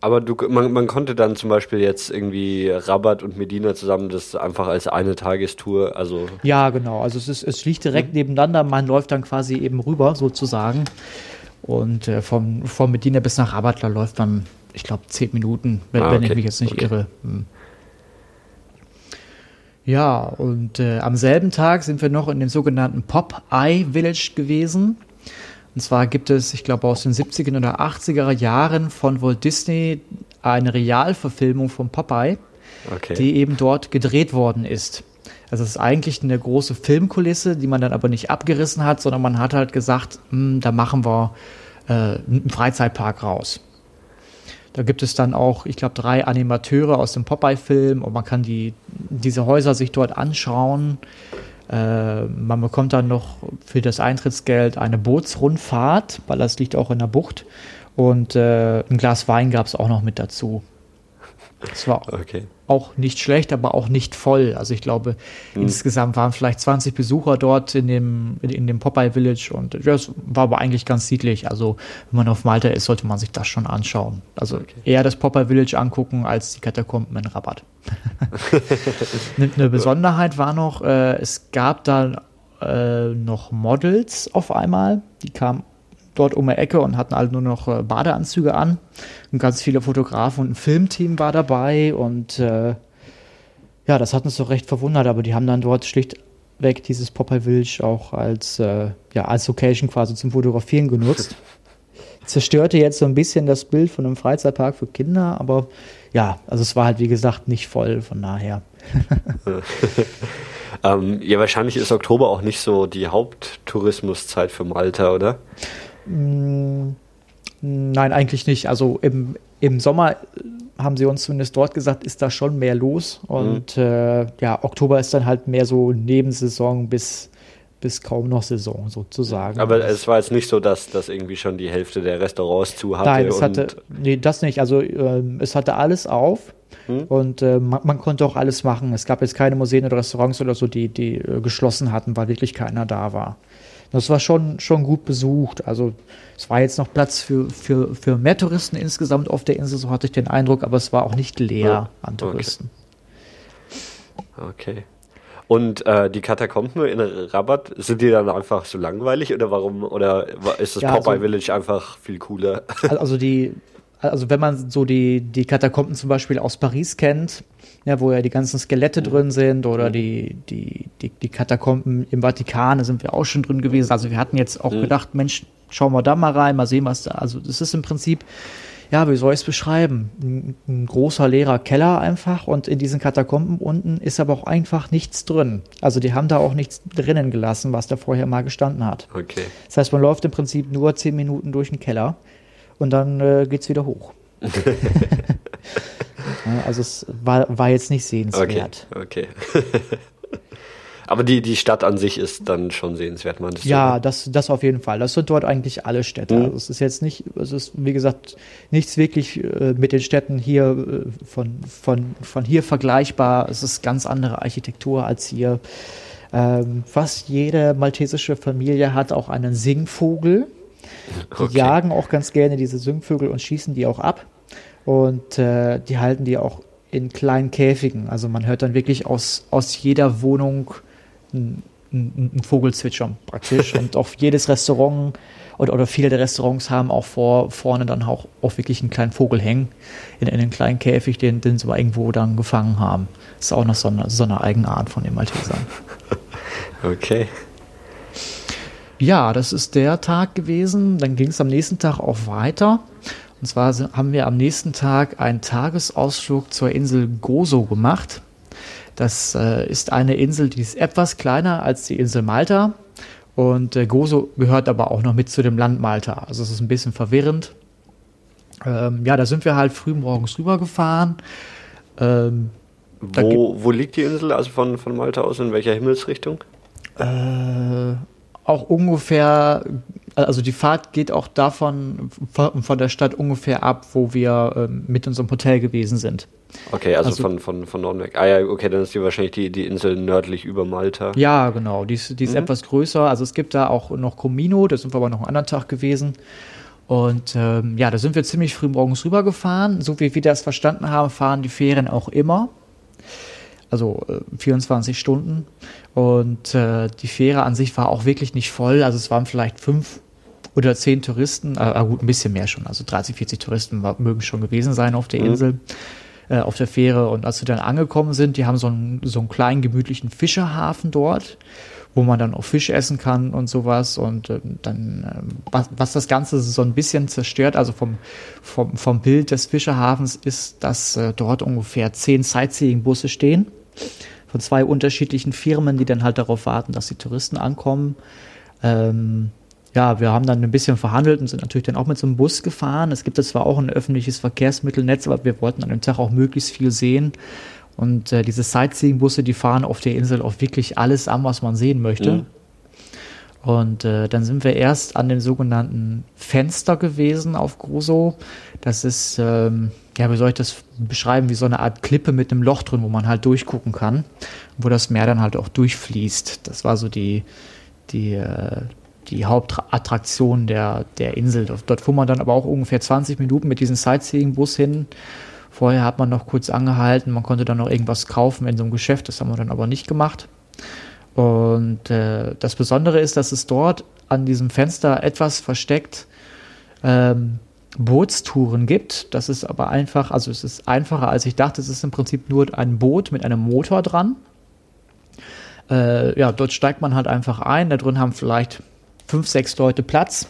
[0.00, 4.34] Aber du, man, man konnte dann zum Beispiel jetzt irgendwie Rabat und Medina zusammen das
[4.34, 7.02] einfach als eine Tagestour, also Ja, genau.
[7.02, 8.64] Also es ist, es liegt direkt nebeneinander.
[8.64, 10.84] Man läuft dann quasi eben rüber, sozusagen.
[11.60, 15.82] Und äh, vom, vom Medina bis nach Rabat, da läuft man, ich glaube, zehn Minuten,
[15.92, 16.36] wenn, Ah, wenn ich okay.
[16.36, 16.84] mich jetzt nicht Okay.
[16.84, 17.06] irre.
[17.24, 17.44] Hm.
[19.88, 24.98] Ja, und äh, am selben Tag sind wir noch in dem sogenannten Pop-Eye Village gewesen.
[25.74, 30.02] Und zwar gibt es, ich glaube, aus den 70er oder 80er Jahren von Walt Disney
[30.42, 32.36] eine Realverfilmung von Popeye
[32.94, 33.14] okay.
[33.14, 35.04] die eben dort gedreht worden ist.
[35.50, 39.22] Also es ist eigentlich eine große Filmkulisse, die man dann aber nicht abgerissen hat, sondern
[39.22, 41.34] man hat halt gesagt, hm, da machen wir
[41.88, 43.60] äh, einen Freizeitpark raus.
[44.72, 48.42] Da gibt es dann auch, ich glaube, drei Animateure aus dem Popeye-Film und man kann
[48.42, 50.98] die, diese Häuser sich dort anschauen.
[51.70, 56.98] Äh, man bekommt dann noch für das Eintrittsgeld eine Bootsrundfahrt, weil das liegt auch in
[56.98, 57.44] der Bucht.
[57.96, 60.62] Und äh, ein Glas Wein gab es auch noch mit dazu.
[61.72, 62.46] Es war okay.
[62.68, 64.54] Auch nicht schlecht, aber auch nicht voll.
[64.54, 65.16] Also ich glaube,
[65.54, 65.62] hm.
[65.62, 70.44] insgesamt waren vielleicht 20 Besucher dort in dem, in, dem Popeye Village und das war
[70.44, 71.50] aber eigentlich ganz siedlich.
[71.50, 71.76] Also
[72.10, 74.22] wenn man auf Malta ist, sollte man sich das schon anschauen.
[74.36, 74.74] Also okay.
[74.84, 77.64] eher das Popeye Village angucken als die Katakomben in Rabatt.
[79.56, 82.22] Eine Besonderheit war noch, äh, es gab da
[82.60, 85.62] äh, noch Models auf einmal, die kamen
[86.18, 88.78] dort um die Ecke und hatten alle nur noch äh, Badeanzüge an.
[89.32, 92.74] Und ganz viele Fotografen und ein Filmteam war dabei und äh,
[93.86, 97.40] ja, das hat uns doch recht verwundert, aber die haben dann dort schlichtweg dieses Popeye
[97.40, 101.36] Village auch als, äh, ja, als Location quasi zum Fotografieren genutzt.
[102.26, 105.68] Zerstörte jetzt so ein bisschen das Bild von einem Freizeitpark für Kinder, aber
[106.12, 108.60] ja, also es war halt wie gesagt nicht voll, von daher.
[110.84, 115.38] ähm, ja, wahrscheinlich ist Oktober auch nicht so die Haupttourismuszeit für Malta, oder?
[116.08, 116.96] Mm,
[117.60, 118.68] nein, eigentlich nicht.
[118.68, 120.16] Also im, im Sommer
[120.78, 123.20] haben sie uns zumindest dort gesagt, ist da schon mehr los.
[123.26, 123.82] Und mhm.
[123.82, 127.30] äh, ja, Oktober ist dann halt mehr so Nebensaison bis,
[127.80, 129.58] bis kaum noch Saison sozusagen.
[129.58, 132.96] Aber es war jetzt nicht so, dass, dass irgendwie schon die Hälfte der Restaurants zu
[132.96, 133.10] hatte.
[133.10, 134.60] Nein, es hatte, nee, das nicht.
[134.60, 136.54] Also äh, es hatte alles auf.
[136.86, 137.02] Mhm.
[137.08, 138.92] Und äh, man, man, konnte auch alles machen.
[138.92, 142.28] Es gab jetzt keine Museen oder Restaurants oder so, die, die äh, geschlossen hatten, weil
[142.28, 143.36] wirklich keiner da war.
[143.90, 145.66] Das war schon, schon gut besucht.
[145.66, 145.94] Also
[146.36, 149.90] es war jetzt noch Platz für, für, für mehr Touristen insgesamt auf der Insel, so
[149.90, 151.90] hatte ich den Eindruck, aber es war auch nicht leer ja.
[152.02, 152.70] an Touristen.
[154.36, 154.70] Okay.
[154.70, 154.84] okay.
[155.48, 159.82] Und äh, die Katakomben in Rabat, sind die dann einfach so langweilig oder warum?
[159.82, 160.26] Oder
[160.58, 162.62] ist das ja, Popeye also, Village einfach viel cooler?
[162.90, 163.54] Also die,
[164.00, 167.44] also wenn man so die, die Katakomben zum Beispiel aus Paris kennt,
[167.88, 169.04] ja, wo ja die ganzen Skelette mhm.
[169.04, 169.92] drin sind oder mhm.
[169.94, 173.90] die, die, die, die Katakomben im Vatikan, da sind wir auch schon drin gewesen.
[173.90, 174.82] Also wir hatten jetzt auch mhm.
[174.82, 177.12] gedacht, Mensch, schauen wir da mal rein, mal sehen, was da.
[177.12, 178.26] Also das ist im Prinzip,
[178.90, 180.10] ja, wie soll ich es beschreiben?
[180.22, 184.90] Ein, ein, großer leerer Keller einfach und in diesen Katakomben unten ist aber auch einfach
[184.90, 185.62] nichts drin.
[185.80, 189.08] Also die haben da auch nichts drinnen gelassen, was da vorher mal gestanden hat.
[189.14, 189.44] Okay.
[189.66, 192.16] Das heißt, man läuft im Prinzip nur zehn Minuten durch den Keller
[192.78, 194.12] und dann äh, geht es wieder hoch.
[196.66, 198.86] also es war, war jetzt nicht sehenswert.
[198.94, 199.28] Okay.
[199.54, 199.54] okay.
[201.08, 203.68] Aber die, die Stadt an sich ist dann schon sehenswert, meinst du?
[203.68, 204.98] Ja, das, das auf jeden Fall.
[204.98, 206.34] Das sind dort eigentlich alle Städte.
[206.34, 206.44] Mhm.
[206.44, 208.36] Also es ist jetzt nicht, es ist wie gesagt
[208.70, 213.48] nichts wirklich äh, mit den Städten hier äh, von, von, von hier vergleichbar.
[213.48, 215.60] Es ist ganz andere Architektur als hier.
[216.30, 220.46] Ähm, fast jede maltesische Familie hat auch einen Singvogel.
[221.38, 221.56] Die okay.
[221.56, 224.26] jagen auch ganz gerne diese Singvögel und schießen die auch ab.
[224.84, 226.60] Und äh, die halten die auch
[226.90, 228.08] in kleinen Käfigen.
[228.08, 230.74] Also man hört dann wirklich aus, aus jeder Wohnung
[231.32, 231.62] ein,
[231.92, 233.74] ein, ein Vogel zwitschern praktisch.
[233.78, 235.18] und auch jedes Restaurant
[235.58, 239.12] oder, oder viele der Restaurants haben auch vor, vorne dann auch, auch wirklich einen kleinen
[239.12, 239.68] Vogel hängen,
[240.20, 243.08] in, in einem kleinen Käfig, den, den sie irgendwo dann gefangen haben.
[243.36, 245.66] Das ist auch noch so eine, so eine Eigenart von den Maltesern.
[246.80, 247.26] Okay.
[248.98, 250.98] Ja, das ist der Tag gewesen.
[250.98, 252.80] Dann ging es am nächsten Tag auch weiter.
[253.40, 258.22] Und zwar haben wir am nächsten Tag einen Tagesausflug zur Insel Gozo gemacht.
[258.96, 262.74] Das äh, ist eine Insel, die ist etwas kleiner als die Insel Malta.
[263.36, 266.24] Und äh, Gozo gehört aber auch noch mit zu dem Land Malta.
[266.26, 267.54] Also es ist ein bisschen verwirrend.
[268.66, 271.14] Ähm, ja, da sind wir halt früh morgens rübergefahren.
[272.00, 272.50] Ähm,
[273.00, 276.42] wo, wo liegt die Insel, also von, von Malta aus, in welcher Himmelsrichtung?
[276.98, 277.94] Äh,
[278.48, 279.62] auch ungefähr,
[280.14, 285.06] also die Fahrt geht auch davon, von, der Stadt ungefähr ab, wo wir ähm, mit
[285.06, 286.28] unserem Hotel gewesen sind.
[286.72, 288.18] Okay, also, also, von, von, von Norden weg.
[288.18, 291.12] Ah ja, okay, dann ist die wahrscheinlich die, die Insel nördlich über Malta.
[291.14, 292.38] Ja, genau, die ist, die ist mhm.
[292.38, 293.02] etwas größer.
[293.02, 295.68] Also es gibt da auch noch Comino, da sind wir aber noch einen anderen Tag
[295.68, 296.14] gewesen.
[296.86, 299.82] Und ähm, ja, da sind wir ziemlich früh morgens rübergefahren.
[299.82, 302.48] So wie wir das verstanden haben, fahren die Fähren auch immer
[303.70, 305.46] also äh, 24 Stunden.
[305.94, 308.82] Und äh, die Fähre an sich war auch wirklich nicht voll.
[308.82, 310.00] Also es waren vielleicht fünf
[310.54, 312.66] oder zehn Touristen, äh, gut, ein bisschen mehr schon.
[312.66, 315.26] Also 30, 40 Touristen mögen schon gewesen sein auf der mhm.
[315.26, 315.60] Insel,
[316.28, 317.10] äh, auf der Fähre.
[317.10, 320.90] Und als wir dann angekommen sind, die haben so einen, so einen kleinen gemütlichen Fischerhafen
[320.90, 321.38] dort
[321.94, 323.98] wo man dann auch Fisch essen kann und sowas.
[323.98, 327.98] Und äh, dann, äh, was, was, das Ganze so ein bisschen zerstört, also vom,
[328.40, 333.46] vom, vom Bild des Fischerhafens, ist, dass äh, dort ungefähr zehn Sightseeing-Busse stehen
[334.26, 337.96] von zwei unterschiedlichen Firmen, die dann halt darauf warten, dass die Touristen ankommen.
[338.62, 339.30] Ähm,
[339.74, 342.16] ja, wir haben dann ein bisschen verhandelt und sind natürlich dann auch mit so einem
[342.16, 342.90] Bus gefahren.
[342.92, 346.50] Es gibt zwar auch ein öffentliches Verkehrsmittelnetz, aber wir wollten an dem Tag auch möglichst
[346.50, 347.12] viel sehen.
[347.76, 351.54] Und äh, diese Sightseeing-Busse, die fahren auf der Insel auch wirklich alles an, was man
[351.54, 352.12] sehen möchte.
[352.12, 352.26] Mhm.
[353.42, 358.16] Und äh, dann sind wir erst an dem sogenannten Fenster gewesen auf Gruso.
[358.60, 362.30] Das ist ähm, ja, wie soll ich das beschreiben, wie so eine Art Klippe mit
[362.30, 364.04] einem Loch drin, wo man halt durchgucken kann,
[364.56, 366.46] wo das Meer dann halt auch durchfließt.
[366.46, 367.24] Das war so die,
[367.90, 368.62] die, äh,
[369.08, 371.46] die Hauptattraktion der, der Insel.
[371.66, 374.86] Dort fuhr man dann aber auch ungefähr 20 Minuten mit diesem Sightseeing-Bus hin.
[375.50, 378.70] Vorher hat man noch kurz angehalten, man konnte dann noch irgendwas kaufen in so einem
[378.70, 380.28] Geschäft, das haben wir dann aber nicht gemacht.
[381.16, 386.06] Und äh, das Besondere ist, dass es dort an diesem Fenster etwas versteckt
[386.84, 387.40] ähm,
[387.78, 389.14] Bootstouren gibt.
[389.14, 391.60] Das ist aber einfach, also es ist einfacher als ich dachte.
[391.60, 394.16] Es ist im Prinzip nur ein Boot mit einem Motor dran.
[395.70, 397.70] Äh, ja, dort steigt man halt einfach ein.
[397.70, 398.62] Da drin haben vielleicht
[399.06, 400.28] fünf, sechs Leute Platz.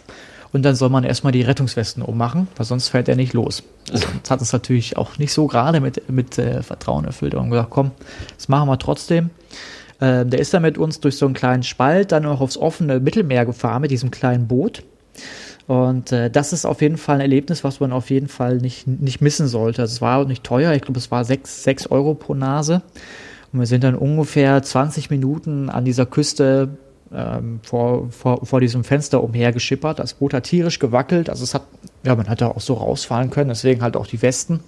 [0.53, 3.63] Und dann soll man erstmal die Rettungswesten ummachen, weil sonst fällt er nicht los.
[4.23, 7.71] Das hat es natürlich auch nicht so gerade mit, mit äh, Vertrauen erfüllt und gesagt,
[7.71, 7.93] komm,
[8.37, 9.31] das machen wir trotzdem.
[10.01, 13.01] Äh, der ist dann mit uns durch so einen kleinen Spalt dann auch aufs offene
[13.01, 14.83] Mittelmeer gefahren mit diesem kleinen Boot.
[15.69, 18.87] Und äh, das ist auf jeden Fall ein Erlebnis, was man auf jeden Fall nicht,
[18.87, 19.83] nicht missen sollte.
[19.83, 22.81] Also es war auch nicht teuer, ich glaube, es war 6, 6 Euro pro Nase.
[23.53, 26.71] Und wir sind dann ungefähr 20 Minuten an dieser Küste
[27.13, 29.99] ähm, vor, vor, vor diesem Fenster umhergeschippert.
[29.99, 31.65] Das Boot hat tierisch gewackelt, also es hat,
[32.03, 34.61] ja, man hätte auch so rausfahren können, deswegen halt auch die Westen.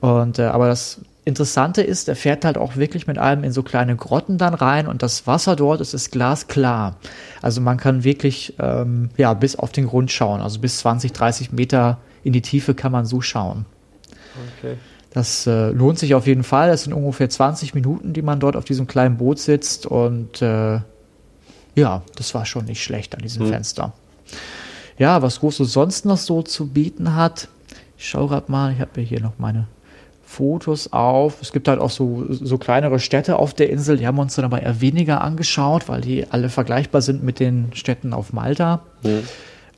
[0.00, 3.62] Und äh, aber das Interessante ist, er fährt halt auch wirklich mit allem in so
[3.62, 6.96] kleine Grotten dann rein und das Wasser dort ist, ist glasklar.
[7.42, 10.40] Also man kann wirklich ähm, ja, bis auf den Grund schauen.
[10.40, 13.66] Also bis 20, 30 Meter in die Tiefe kann man so schauen.
[14.58, 14.76] Okay.
[15.10, 16.70] Das äh, lohnt sich auf jeden Fall.
[16.70, 20.80] Das sind ungefähr 20 Minuten, die man dort auf diesem kleinen Boot sitzt und äh,
[21.74, 23.52] ja, das war schon nicht schlecht an diesem hm.
[23.52, 23.92] Fenster.
[24.96, 27.48] Ja, was Große sonst noch so zu bieten hat.
[27.98, 29.66] Ich schaue gerade mal, ich habe mir hier noch meine
[30.28, 31.40] Fotos auf.
[31.40, 34.34] Es gibt halt auch so, so kleinere Städte auf der Insel, die haben wir uns
[34.34, 38.82] dann aber eher weniger angeschaut, weil die alle vergleichbar sind mit den Städten auf Malta.
[39.02, 39.22] Mhm.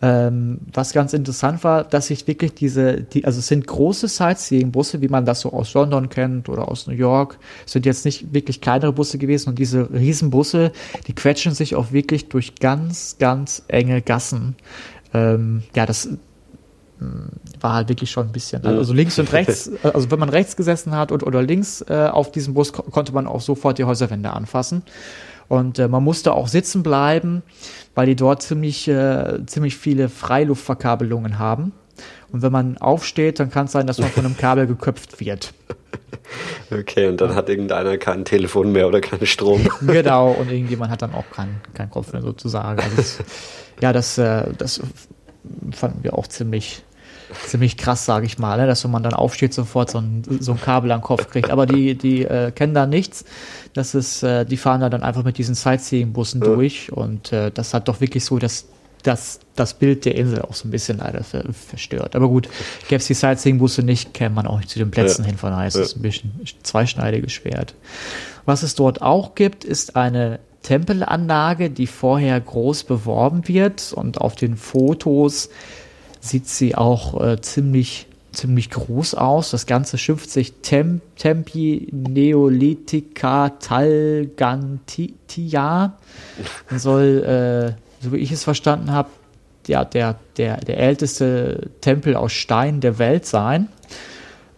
[0.02, 5.00] Ähm, was ganz interessant war, dass sich wirklich diese, die, also es sind große Sightseeing-Busse,
[5.00, 8.34] wie man das so aus London kennt oder aus New York, es sind jetzt nicht
[8.34, 10.72] wirklich kleinere Busse gewesen und diese Riesenbusse,
[11.06, 14.56] die quetschen sich auch wirklich durch ganz, ganz enge Gassen.
[15.14, 16.08] Ähm, ja, das
[17.60, 18.64] war halt wirklich schon ein bisschen.
[18.66, 22.30] Also links und rechts, also wenn man rechts gesessen hat und, oder links äh, auf
[22.30, 24.82] diesem Bus, ko konnte man auch sofort die Häuserwände anfassen.
[25.48, 27.42] Und äh, man musste auch sitzen bleiben,
[27.94, 31.72] weil die dort ziemlich, äh, ziemlich viele Freiluftverkabelungen haben.
[32.32, 35.52] Und wenn man aufsteht, dann kann es sein, dass man von einem Kabel geköpft wird.
[36.70, 39.66] Okay, und dann hat irgendeiner kein Telefon mehr oder keinen Strom.
[39.86, 42.80] genau, und irgendjemand hat dann auch keinen kein Kopf mehr sozusagen.
[42.80, 43.18] Also das,
[43.80, 44.80] ja, das, äh, das
[45.72, 46.84] fanden wir auch ziemlich,
[47.46, 48.66] ziemlich krass, sage ich mal, ne?
[48.66, 51.50] dass wenn man dann aufsteht, sofort so ein, so ein Kabel am Kopf kriegt.
[51.50, 53.24] Aber die, die äh, kennen da nichts.
[53.72, 56.48] Das ist, äh, die fahren da dann einfach mit diesen Sightseeing-Bussen ja.
[56.48, 58.66] durch und äh, das hat doch wirklich so das,
[59.02, 62.16] das, das Bild der Insel auch so ein bisschen leider ver verstört.
[62.16, 62.48] Aber gut,
[62.88, 65.28] gäbe es die Sightseeing-Busse nicht, käme man auch nicht zu den Plätzen ja.
[65.28, 65.38] hin.
[65.38, 65.98] Von daher ist es ja.
[65.98, 67.74] ein bisschen zweischneidiges Schwert.
[68.44, 74.34] Was es dort auch gibt, ist eine Tempelanlage, die vorher groß beworben wird und auf
[74.34, 75.50] den Fotos
[76.20, 79.50] sieht sie auch äh, ziemlich, ziemlich groß aus.
[79.50, 85.12] Das Ganze schimpft sich Tem Tempi Neolithica Talgantia
[86.76, 89.09] soll, äh, so wie ich es verstanden habe,
[89.66, 93.68] ja, der, der, der älteste Tempel aus Stein der Welt sein.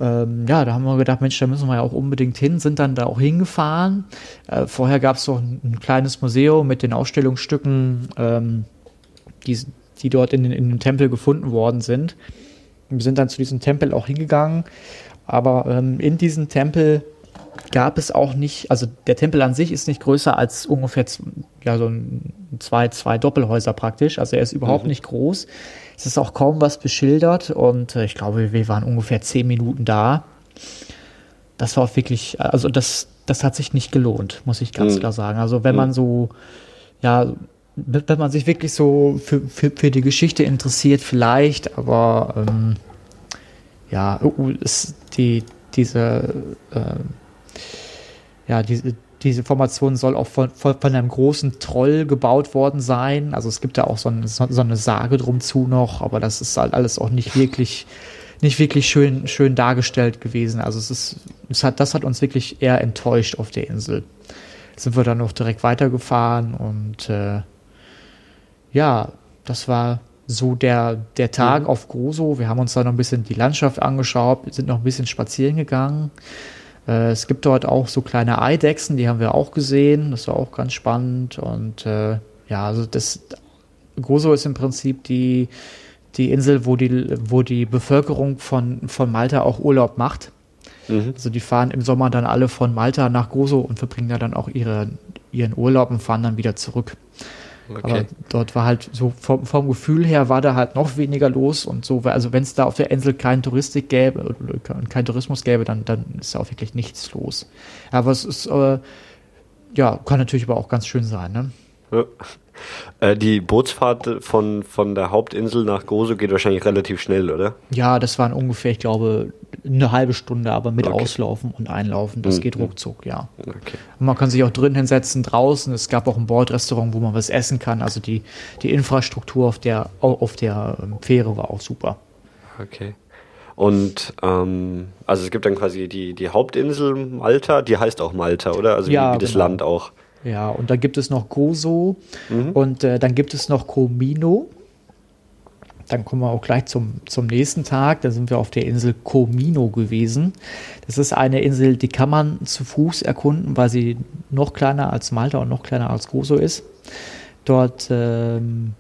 [0.01, 2.79] Ähm, ja, da haben wir gedacht, Mensch, da müssen wir ja auch unbedingt hin, sind
[2.79, 4.05] dann da auch hingefahren.
[4.49, 8.65] Äh, vorher gab es so ein, ein, kleines Museum mit den Ausstellungsstücken, ähm,
[9.47, 9.59] die,
[10.03, 12.17] die dort in, in dem Tempel gefunden worden sind.
[12.89, 14.65] Wir sind dann zu diesem Tempel auch hingegangen,
[15.27, 17.03] aber ähm, in diesem Tempel
[17.71, 21.05] gab es auch nicht, also der Tempel an sich ist nicht größer als ungefähr
[21.65, 24.19] ja, so ein, zwei, zwei Doppelhäuser praktisch.
[24.19, 24.91] Also er ist überhaupt mhm.
[24.91, 25.47] nicht groß.
[25.97, 29.85] Es ist auch kaum was beschildert und äh, ich glaube, wir waren ungefähr zehn Minuten
[29.85, 30.25] da.
[31.59, 35.01] Das war auch wirklich, also das, das hat sich nicht gelohnt, muss ich ganz mhm.
[35.01, 35.39] klar sagen.
[35.39, 35.77] Also wenn mhm.
[35.77, 36.31] man so,
[37.03, 37.33] ja,
[37.77, 42.75] wenn man sich wirklich so für, für, für die Geschichte interessiert, vielleicht, aber ähm,
[43.91, 44.21] ja,
[44.61, 46.35] ist die, diese,
[46.71, 46.95] äh,
[48.49, 53.35] ja, diese, diese Formation soll auch von, von, von, einem großen Troll gebaut worden sein.
[53.35, 56.21] Also es gibt da auch so, ein, so, so, eine Sage drum zu noch, aber
[56.21, 57.87] das ist halt alles auch nicht wirklich,
[58.41, 60.61] nicht wirklich schön, schön dargestellt gewesen.
[60.61, 61.17] Also es ist,
[61.49, 64.03] es hat, das hat uns wirklich eher enttäuscht auf der Insel.
[64.77, 67.43] Sind wir dann noch direkt weitergefahren und äh,
[68.73, 69.09] ja,
[69.45, 71.69] das war so der, der Tag mhm.
[71.69, 72.39] auf Groso.
[72.39, 75.57] Wir haben uns da noch ein bisschen die Landschaft angeschaut, sind noch ein bisschen spazieren
[75.57, 76.11] gegangen.
[76.89, 80.11] Äh, es gibt dort auch so kleine Eidechsen, die haben wir auch gesehen.
[80.11, 81.39] Das war auch ganz spannend.
[81.39, 83.21] Und äh, ja, also das
[84.01, 85.49] Gozo ist im Prinzip die,
[86.15, 90.33] die Insel, wo die, wo die Bevölkerung von, von Malta auch Urlaub macht.
[90.89, 91.13] Mhm.
[91.15, 94.35] Also die fahren im Sommer dann alle von Malta nach Gozo und verbringen da dann
[94.35, 94.89] auch ihre,
[95.31, 96.97] ihren Urlaub und fahren dann wieder zurück.
[97.77, 97.91] Okay.
[97.91, 101.65] Aber dort war halt so vom, vom, Gefühl her war da halt noch weniger los
[101.67, 104.35] und so, also wenn es da auf der Insel keinen Touristik gäbe,
[104.89, 107.49] kein Tourismus gäbe, dann, dann ist da auch wirklich nichts los.
[107.91, 108.79] Aber es ist, äh,
[109.75, 111.51] ja, kann natürlich aber auch ganz schön sein, ne?
[111.91, 112.05] Ja.
[113.01, 117.55] Äh, die Bootsfahrt von, von der Hauptinsel nach Gozo geht wahrscheinlich relativ schnell, oder?
[117.71, 119.33] Ja, das waren ungefähr, ich glaube,
[119.65, 121.03] eine halbe Stunde, aber mit okay.
[121.03, 122.23] Auslaufen und Einlaufen.
[122.23, 122.41] Das mhm.
[122.43, 123.29] geht ruckzuck, ja.
[123.39, 123.79] Okay.
[123.99, 125.73] Und man kann sich auch drin hinsetzen, draußen.
[125.73, 127.83] Es gab auch ein Bordrestaurant, wo man was essen kann.
[127.83, 128.23] Also die,
[128.63, 131.97] die Infrastruktur auf der, auf der ähm, Fähre war auch super.
[132.61, 132.95] Okay.
[133.55, 138.53] Und ähm, also es gibt dann quasi die, die Hauptinsel Malta, die heißt auch Malta,
[138.53, 138.75] oder?
[138.77, 139.45] Also ja, wie, wie das genau.
[139.45, 139.93] Land auch.
[140.25, 141.97] Ja, und dann gibt es noch Gozo
[142.29, 142.53] mhm.
[142.53, 144.49] und äh, dann gibt es noch Comino.
[145.89, 148.03] Dann kommen wir auch gleich zum, zum nächsten Tag.
[148.03, 150.33] Da sind wir auf der Insel Comino gewesen.
[150.87, 153.97] Das ist eine Insel, die kann man zu Fuß erkunden, weil sie
[154.31, 156.63] noch kleiner als Malta und noch kleiner als Gozo ist.
[157.45, 158.75] Dort ähm,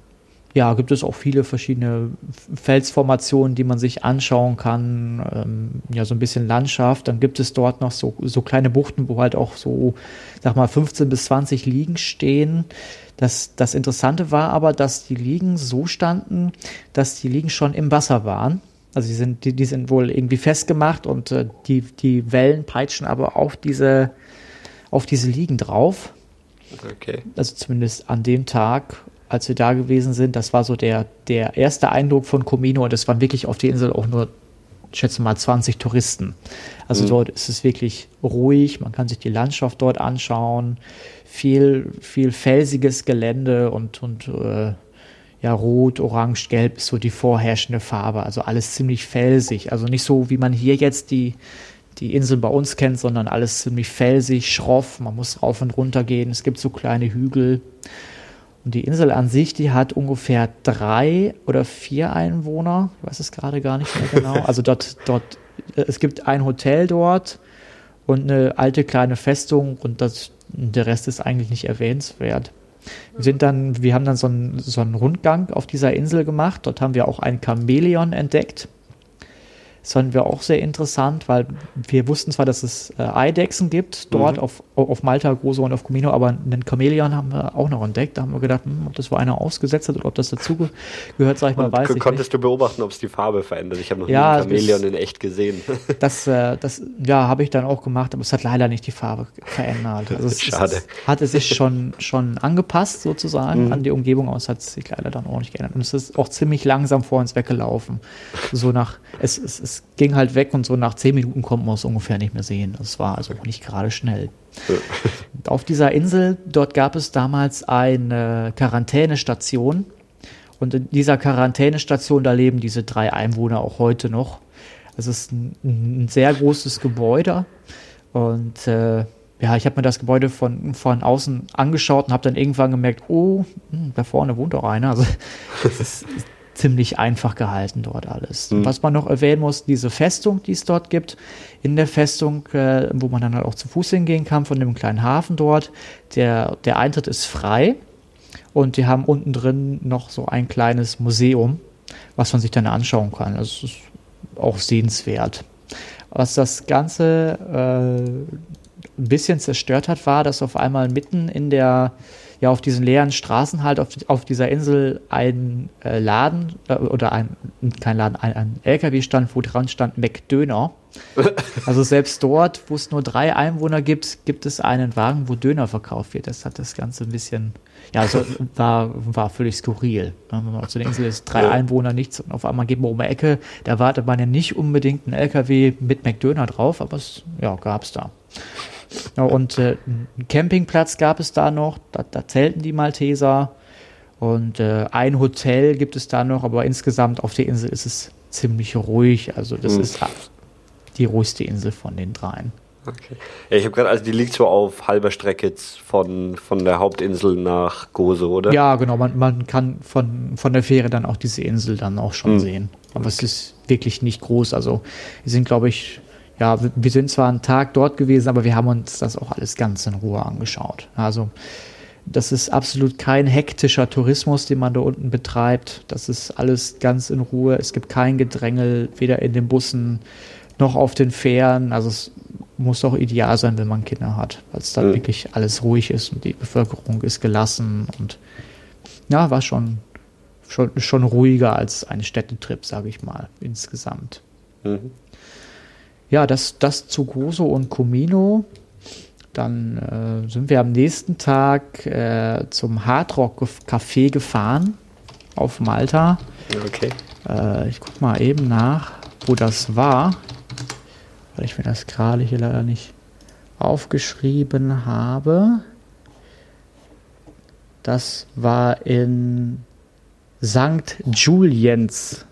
[0.55, 2.11] ja, gibt es auch viele verschiedene
[2.55, 5.25] Felsformationen, die man sich anschauen kann.
[5.35, 7.09] Ähm, ja, so ein bisschen Landschaft.
[7.09, 9.95] Dann gibt es dort noch so, so kleine Buchten, wo halt auch so,
[10.43, 12.65] sag mal, 15 bis 20 Liegen stehen.
[13.17, 16.53] Das, das Interessante war aber, dass die Liegen so standen,
[16.93, 18.61] dass die Liegen schon im Wasser waren.
[18.95, 23.07] Also die sind, die, die sind wohl irgendwie festgemacht und äh, die, die Wellen peitschen
[23.07, 24.11] aber auf diese,
[24.91, 26.12] auf diese Liegen drauf.
[26.91, 27.23] Okay.
[27.37, 30.37] Also zumindest an dem Tag als wir da gewesen sind.
[30.37, 33.71] Das war so der, der erste Eindruck von Comino und es waren wirklich auf der
[33.71, 34.29] Insel auch nur,
[34.92, 36.35] ich schätze mal, 20 Touristen.
[36.87, 37.09] Also mhm.
[37.09, 40.77] dort ist es wirklich ruhig, man kann sich die Landschaft dort anschauen,
[41.25, 44.75] viel, viel felsiges Gelände und, und äh,
[45.40, 48.23] ja, rot, orange, gelb ist so die vorherrschende Farbe.
[48.23, 49.73] Also alles ziemlich felsig.
[49.73, 51.35] Also nicht so, wie man hier jetzt die,
[51.99, 55.01] die Insel bei uns kennt, sondern alles ziemlich felsig, schroff.
[55.01, 56.31] Man muss rauf und runter gehen.
[56.31, 57.61] Es gibt so kleine Hügel.
[58.64, 62.90] Und die Insel an sich, die hat ungefähr drei oder vier Einwohner.
[63.01, 64.35] Ich weiß es gerade gar nicht mehr genau.
[64.46, 65.22] Also dort, dort,
[65.75, 67.38] äh, es gibt ein Hotel dort
[68.07, 72.53] und eine alte kleine Festung und das, der Rest ist eigentlich nicht erwähnenswert.
[73.14, 76.66] Wir sind dann, wir haben dann so einen, so einen Rundgang auf dieser Insel gemacht.
[76.66, 78.68] Dort haben wir auch ein Chamäleon entdeckt.
[79.83, 81.46] Das fanden wir auch sehr interessant, weil
[81.88, 84.42] wir wussten zwar, dass es äh, Eidechsen gibt dort mhm.
[84.42, 88.17] auf, auf Malta, Gozo und auf Comino, aber einen Chamäleon haben wir auch noch entdeckt.
[88.17, 90.69] Da haben wir gedacht, hm, ob das wohl einer ausgesetzt hat oder ob das dazu
[91.19, 92.35] gehört, sag ich mal, weiß ich Konntest nicht.
[92.35, 93.81] du beobachten, ob es die Farbe verändert?
[93.81, 95.61] Ich habe noch ja, nie einen Chamäleon in echt gesehen.
[95.99, 98.93] Das, äh, das ja, habe ich dann auch gemacht, aber es hat leider nicht die
[98.93, 100.11] Farbe verändert.
[100.11, 100.65] Also es, Schade.
[100.65, 103.73] Es, es hatte sich schon, schon angepasst sozusagen mhm.
[103.73, 105.75] an die Umgebung, aber es hat sich leider dann auch nicht geändert.
[105.75, 108.01] Und es ist auch ziemlich langsam vor uns weggelaufen.
[108.53, 111.65] So nach, es, es, es es ging halt weg und so nach zehn Minuten konnte
[111.65, 112.75] man es ungefähr nicht mehr sehen.
[112.79, 114.31] Das war also nicht gerade schnell.
[115.47, 119.87] Auf dieser Insel, dort gab es damals eine Quarantänestation.
[120.61, 124.41] Und in dieser Quarantänestation, da leben diese drei Einwohner auch heute noch.
[124.97, 127.47] Es ist ein, ein sehr großes Gebäude.
[128.12, 129.05] Und äh,
[129.41, 133.03] ja, ich habe mir das Gebäude von, von außen angeschaut und habe dann irgendwann gemerkt,
[133.09, 134.91] oh, hm, da vorne wohnt auch einer.
[134.91, 135.05] Also
[135.65, 136.07] es ist
[136.62, 138.53] ziemlich einfach gehalten dort alles.
[138.53, 138.64] Mhm.
[138.64, 141.16] Was man noch erwähnen muss, diese Festung, die es dort gibt,
[141.61, 144.72] in der Festung, äh, wo man dann halt auch zu Fuß hingehen kann, von dem
[144.75, 145.72] kleinen Hafen dort,
[146.14, 147.75] der, der Eintritt ist frei
[148.55, 151.59] und die haben unten drin noch so ein kleines Museum,
[152.14, 153.35] was man sich dann anschauen kann.
[153.35, 153.79] Das ist
[154.37, 155.44] auch sehenswert.
[156.11, 158.09] Was das Ganze äh,
[158.98, 161.90] ein bisschen zerstört hat, war, dass auf einmal mitten in der
[162.42, 167.12] ja auf diesen leeren Straßen halt auf, auf dieser Insel ein äh, Laden äh, oder
[167.12, 167.37] ein,
[167.81, 170.72] kein Laden, ein, ein LKW stand, wo dran stand McDöner.
[171.66, 175.68] also selbst dort, wo es nur drei Einwohner gibt, gibt es einen Wagen, wo Döner
[175.68, 176.26] verkauft wird.
[176.26, 177.52] Das hat das Ganze ein bisschen,
[177.94, 178.26] ja, also
[178.57, 180.12] war, war völlig skurril.
[180.28, 182.90] Wenn man auf so einer Insel ist, drei Einwohner, nichts und auf einmal geht man
[182.90, 186.96] um die Ecke, da wartet man ja nicht unbedingt einen LKW mit McDöner drauf, aber
[186.96, 188.11] es, ja, gab es da.
[189.16, 193.52] Und äh, einen Campingplatz gab es da noch, da, da zelten die Malteser.
[194.20, 198.12] Und äh, ein Hotel gibt es da noch, aber insgesamt auf der Insel ist es
[198.31, 199.37] ziemlich ruhig.
[199.37, 199.81] Also das mhm.
[199.81, 199.98] ist
[200.96, 202.52] die ruhigste Insel von den dreien.
[202.85, 203.16] Okay.
[203.48, 206.81] Ja, ich habe gerade, also die liegt so auf halber Strecke jetzt von, von der
[206.81, 208.52] Hauptinsel nach Gozo, oder?
[208.52, 208.96] Ja, genau.
[208.96, 212.40] Man, man kann von, von der Fähre dann auch diese Insel dann auch schon mhm.
[212.40, 212.68] sehen.
[212.90, 213.09] Aber okay.
[213.09, 214.53] es ist wirklich nicht groß.
[214.53, 214.82] Also
[215.22, 216.01] wir sind, glaube ich,
[216.43, 219.55] ja, wir sind zwar einen Tag dort gewesen, aber wir haben uns das auch alles
[219.55, 220.88] ganz in Ruhe angeschaut.
[220.97, 221.30] Also
[222.05, 225.84] Das ist absolut kein hektischer Tourismus, den man da unten betreibt.
[225.86, 227.57] Das ist alles ganz in Ruhe.
[227.61, 230.01] Es gibt kein Gedrängel, weder in den Bussen
[230.59, 231.72] noch auf den Fähren.
[231.72, 232.11] Also es
[232.59, 234.95] muss auch ideal sein, wenn man Kinder hat, weil es dann mhm.
[234.95, 238.18] wirklich alles ruhig ist und die Bevölkerung ist gelassen und
[239.09, 239.78] ja, war schon,
[240.49, 244.22] schon, schon ruhiger als ein Städtetrip, sage ich mal, insgesamt.
[244.64, 244.90] Mhm.
[246.13, 248.45] Ja, das, das zu Gozo und Comino.
[249.33, 249.79] Dann
[250.27, 254.77] äh, sind wir am nächsten Tag äh, zum Hardrock Café gefahren
[255.37, 256.19] auf Malta.
[256.67, 256.91] Okay.
[257.27, 258.93] Äh, ich guck mal eben nach,
[259.25, 260.15] wo das war,
[261.37, 262.93] weil ich mir das gerade hier leider nicht
[263.59, 265.61] aufgeschrieben habe.
[267.83, 269.65] Das war in
[270.45, 270.99] St.
[271.11, 272.27] Juliens.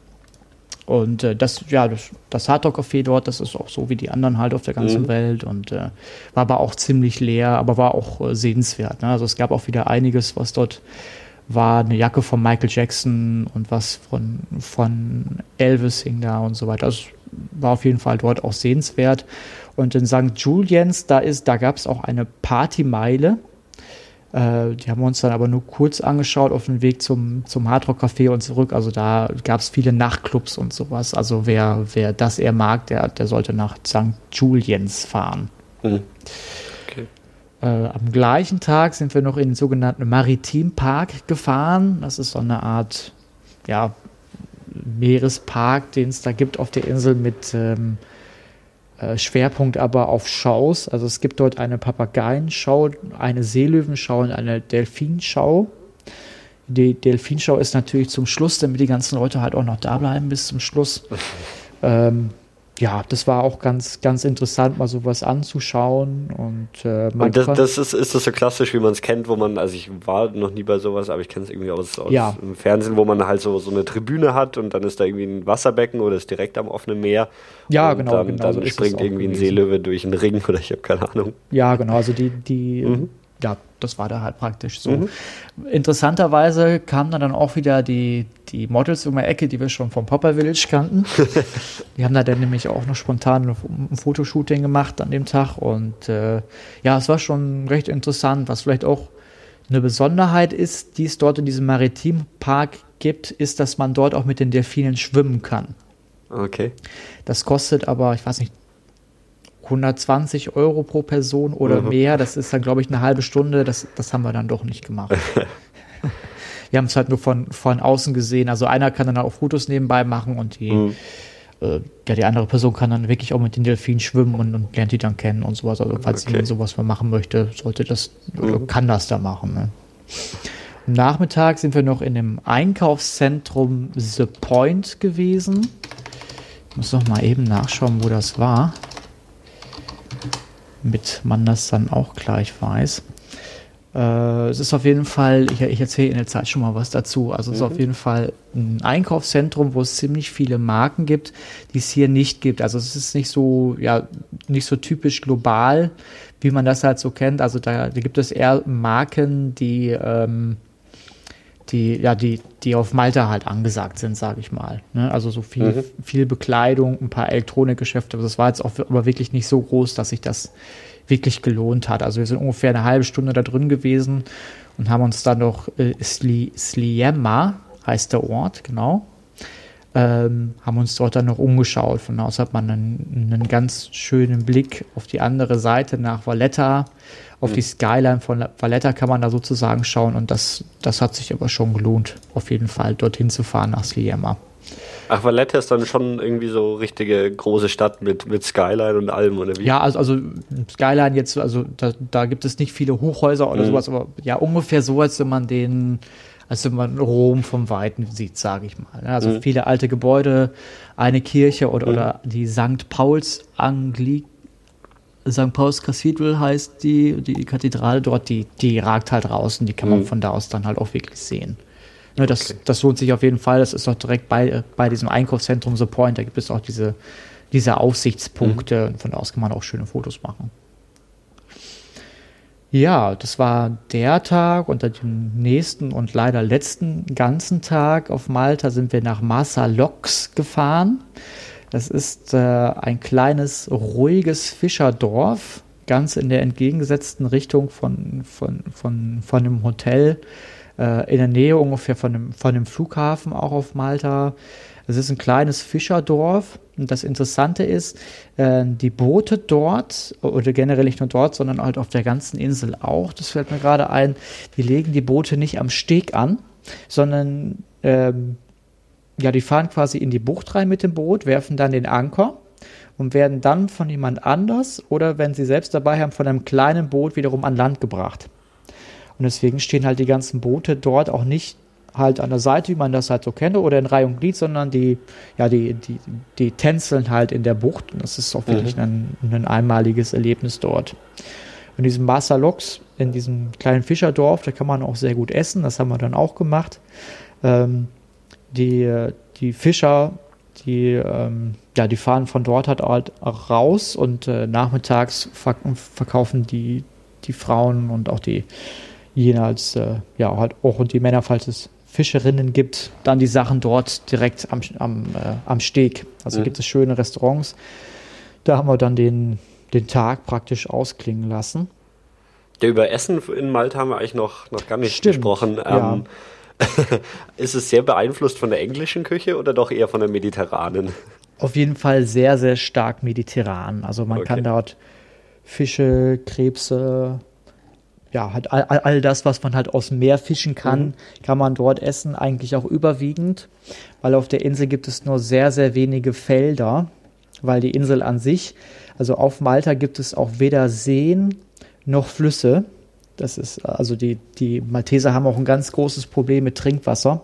[0.90, 4.38] Und äh, das, ja, das, das Hardrock-Café dort, das ist auch so wie die anderen
[4.38, 5.08] halt auf der ganzen mhm.
[5.08, 5.90] Welt und äh,
[6.34, 9.00] war aber auch ziemlich leer, aber war auch äh, sehenswert.
[9.00, 9.08] Ne?
[9.08, 10.82] Also es gab auch wieder einiges, was dort
[11.46, 11.84] war.
[11.84, 15.26] Eine Jacke von Michael Jackson und was von, von
[15.58, 16.86] Elvis hing da und so weiter.
[16.86, 17.04] Das
[17.52, 19.26] war auf jeden Fall dort auch sehenswert.
[19.76, 20.32] Und in St.
[20.34, 23.38] Julians, da da gab es auch eine Partymeile
[24.32, 27.68] äh, die haben wir uns dann aber nur kurz angeschaut auf dem Weg zum, zum
[27.68, 28.72] Hardrock Café und zurück.
[28.72, 31.14] Also da gab es viele Nachtclubs und sowas.
[31.14, 34.14] Also wer, wer das eher mag, der, der sollte nach St.
[34.32, 35.50] Juliens fahren.
[35.82, 36.02] Mhm.
[36.86, 37.06] Okay.
[37.60, 41.98] Äh, am gleichen Tag sind wir noch in den sogenannten Maritimpark gefahren.
[42.00, 43.12] Das ist so eine Art
[43.66, 43.94] ja,
[44.98, 48.19] Meerespark, den es da gibt auf der Insel mit ähm, äh,
[49.16, 50.88] Schwerpunkt aber auf Shows.
[50.88, 55.68] Also es gibt dort eine Papageienschau, eine Seelöwenschau und eine Delfinschau.
[56.68, 60.28] Die Delfinschau ist natürlich zum Schluss, damit die ganzen Leute halt auch noch da bleiben
[60.28, 61.04] bis zum Schluss.
[61.82, 62.30] ähm,
[62.80, 66.30] ja, das war auch ganz, ganz interessant, mal sowas anzuschauen.
[66.34, 69.36] Und, äh, und das, das, ist, ist das so klassisch, wie man es kennt, wo
[69.36, 72.10] man, also ich war noch nie bei sowas, aber ich kenne es irgendwie aus, aus
[72.10, 72.34] ja.
[72.40, 75.24] dem Fernsehen, wo man halt so, so eine Tribüne hat und dann ist da irgendwie
[75.24, 77.28] ein Wasserbecken oder ist direkt am offenen Meer.
[77.68, 78.12] Ja, und genau.
[78.12, 81.10] Dann, genau dann so springt irgendwie ein Seelöwe durch einen Ring oder ich habe keine
[81.10, 81.34] Ahnung.
[81.50, 81.96] Ja, genau.
[81.96, 83.08] Also die, die mhm
[83.42, 84.90] ja, das war da halt praktisch so.
[84.90, 85.08] Mhm.
[85.70, 90.06] Interessanterweise kamen dann auch wieder die, die Models um die Ecke, die wir schon vom
[90.06, 91.04] Popper Village kannten.
[91.96, 96.08] die haben da dann nämlich auch noch spontan ein Fotoshooting gemacht an dem Tag und
[96.08, 96.42] äh,
[96.82, 99.08] ja, es war schon recht interessant, was vielleicht auch
[99.68, 104.24] eine Besonderheit ist, die es dort in diesem Maritimpark gibt, ist, dass man dort auch
[104.24, 105.74] mit den Delfinen schwimmen kann.
[106.28, 106.72] Okay.
[107.24, 108.52] Das kostet aber, ich weiß nicht,
[109.64, 111.88] 120 Euro pro Person oder mhm.
[111.88, 112.16] mehr.
[112.16, 113.64] Das ist dann, glaube ich, eine halbe Stunde.
[113.64, 115.14] Das, das haben wir dann doch nicht gemacht.
[116.70, 118.48] wir haben es halt nur von, von außen gesehen.
[118.48, 120.94] Also einer kann dann auch Fotos nebenbei machen und die, mhm.
[121.60, 124.74] äh, ja, die andere Person kann dann wirklich auch mit den Delfinen schwimmen und, und
[124.76, 125.80] lernt die dann kennen und sowas.
[125.80, 126.44] Also falls okay.
[126.44, 128.42] sowas mal machen möchte, sollte das mhm.
[128.42, 129.54] oder kann das da machen.
[129.54, 129.68] Ne?
[130.86, 135.68] Am Nachmittag sind wir noch in dem Einkaufszentrum The Point gewesen.
[136.70, 138.74] Ich muss noch mal eben nachschauen, wo das war
[140.82, 143.02] damit man das dann auch gleich weiß.
[143.94, 146.90] Äh, es ist auf jeden Fall, ich, ich erzähle in der Zeit schon mal was
[146.90, 147.32] dazu.
[147.32, 147.80] Also es ist auf mhm.
[147.80, 151.32] jeden Fall ein Einkaufszentrum, wo es ziemlich viele Marken gibt,
[151.74, 152.62] die es hier nicht gibt.
[152.62, 154.08] Also es ist nicht so, ja,
[154.48, 155.90] nicht so typisch global,
[156.40, 157.40] wie man das halt so kennt.
[157.40, 160.56] Also da, da gibt es eher Marken, die ähm,
[161.72, 164.82] die, ja, die, die auf Malta halt angesagt sind, sage ich mal.
[164.92, 165.10] Ne?
[165.10, 166.02] Also so viel, mhm.
[166.02, 168.16] viel Bekleidung, ein paar Elektronikgeschäfte.
[168.16, 170.52] Aber das war jetzt auch aber wirklich nicht so groß, dass sich das
[171.06, 172.02] wirklich gelohnt hat.
[172.02, 174.24] Also wir sind ungefähr eine halbe Stunde da drin gewesen
[174.78, 179.06] und haben uns dann noch äh, Sli, Sliema, heißt der Ort, genau.
[179.92, 182.00] Ähm, haben uns dort dann noch umgeschaut.
[182.00, 186.26] Von da aus hat man einen, einen ganz schönen Blick auf die andere Seite nach
[186.26, 186.84] Valletta
[187.40, 191.32] auf die Skyline von Valletta kann man da sozusagen schauen und das, das hat sich
[191.32, 194.36] aber schon gelohnt, auf jeden Fall dorthin zu fahren nach Sliema.
[195.08, 199.38] Ach, Valletta ist dann schon irgendwie so richtige große Stadt mit, mit Skyline und allem,
[199.38, 199.64] oder wie?
[199.64, 200.18] Ja, also, also
[200.70, 203.66] Skyline jetzt, also da, da gibt es nicht viele Hochhäuser oder mhm.
[203.68, 205.98] sowas, aber ja, ungefähr so, als wenn man den,
[206.48, 209.02] als wenn man Rom vom Weiten sieht, sage ich mal.
[209.02, 209.08] Ne?
[209.08, 209.42] Also mhm.
[209.42, 210.50] viele alte Gebäude,
[210.96, 211.92] eine Kirche oder, mhm.
[211.92, 212.88] oder die St.
[212.88, 214.26] Pauls Anglik
[215.28, 215.52] St.
[215.52, 219.90] Paul's Cathedral heißt die, die Kathedrale dort, die, die ragt halt raus und die kann
[219.90, 220.06] man mhm.
[220.06, 221.56] von da aus dann halt auch wirklich sehen.
[222.16, 222.60] Ne, das, okay.
[222.64, 223.60] das lohnt sich auf jeden Fall.
[223.60, 226.18] Das ist auch direkt bei, bei diesem Einkaufszentrum The Point.
[226.18, 226.94] Da gibt es auch diese,
[227.52, 228.90] diese Aussichtspunkte.
[228.92, 228.98] Mhm.
[228.98, 230.50] Von da aus kann man auch schöne Fotos machen.
[232.72, 234.68] Ja, das war der Tag.
[234.68, 240.34] Unter dem nächsten und leider letzten ganzen Tag auf Malta sind wir nach Massa Lox
[240.34, 241.02] gefahren.
[241.70, 249.22] Das ist äh, ein kleines, ruhiges Fischerdorf, ganz in der entgegengesetzten Richtung von, von, von,
[249.22, 250.20] von einem Hotel,
[250.78, 254.34] äh, in der Nähe ungefähr von einem, von einem Flughafen auch auf Malta.
[254.88, 256.58] Es ist ein kleines Fischerdorf.
[256.76, 257.98] Und das Interessante ist,
[258.36, 262.74] äh, die Boote dort, oder generell nicht nur dort, sondern halt auf der ganzen Insel
[262.80, 264.16] auch, das fällt mir gerade ein,
[264.56, 266.38] die legen die Boote nicht am Steg an,
[266.88, 268.38] sondern ähm,
[269.22, 272.38] ja, die fahren quasi in die Bucht rein mit dem Boot, werfen dann den Anker
[272.98, 276.88] und werden dann von jemand anders oder wenn sie selbst dabei haben, von einem kleinen
[276.88, 278.28] Boot wiederum an Land gebracht.
[279.18, 281.56] Und deswegen stehen halt die ganzen Boote dort auch nicht
[281.94, 284.36] halt an der Seite, wie man das halt so kennt, oder in Reihe und Glied,
[284.36, 284.98] sondern die,
[285.38, 285.98] ja, die, die,
[286.38, 287.92] die tänzeln halt in der Bucht.
[287.92, 288.82] Und das ist auch wirklich mhm.
[288.82, 290.96] ein, ein einmaliges Erlebnis dort.
[291.76, 295.62] In diesem Loks, in diesem kleinen Fischerdorf, da kann man auch sehr gut essen.
[295.62, 296.80] Das haben wir dann auch gemacht.
[297.42, 297.88] Ähm,
[298.52, 300.12] die, die Fischer,
[300.64, 306.46] die, ähm, ja, die fahren von dort halt auch raus und äh, nachmittags verk verkaufen
[306.46, 306.84] die,
[307.24, 308.44] die Frauen und auch die
[309.14, 313.60] jeweils, äh, ja, halt auch und die Männer, falls es Fischerinnen gibt, dann die Sachen
[313.60, 316.06] dort direkt am, am, äh, am Steg.
[316.24, 316.44] Also mhm.
[316.44, 317.56] gibt es schöne Restaurants.
[318.44, 319.38] Da haben wir dann den,
[319.74, 321.68] den Tag praktisch ausklingen lassen.
[322.62, 325.56] Ja, über Essen in Malta haben wir eigentlich noch, noch gar nicht Stimmt, gesprochen.
[325.56, 326.00] Ja.
[327.36, 330.90] Ist es sehr beeinflusst von der englischen Küche oder doch eher von der mediterranen?
[331.38, 333.84] Auf jeden Fall sehr, sehr stark mediterran.
[333.84, 334.28] Also man okay.
[334.28, 334.76] kann dort
[335.42, 337.20] Fische, Krebse,
[338.12, 340.94] ja, halt all, all, das, was man halt aus dem Meer fischen kann, mhm.
[341.22, 343.48] kann man dort essen, eigentlich auch überwiegend,
[344.02, 346.90] weil auf der Insel gibt es nur sehr, sehr wenige Felder,
[347.42, 348.54] weil die Insel an sich,
[348.98, 351.36] also auf Malta gibt es auch weder Seen
[351.84, 352.64] noch Flüsse.
[353.20, 357.22] Das ist, also die, die Malteser haben auch ein ganz großes Problem mit Trinkwasser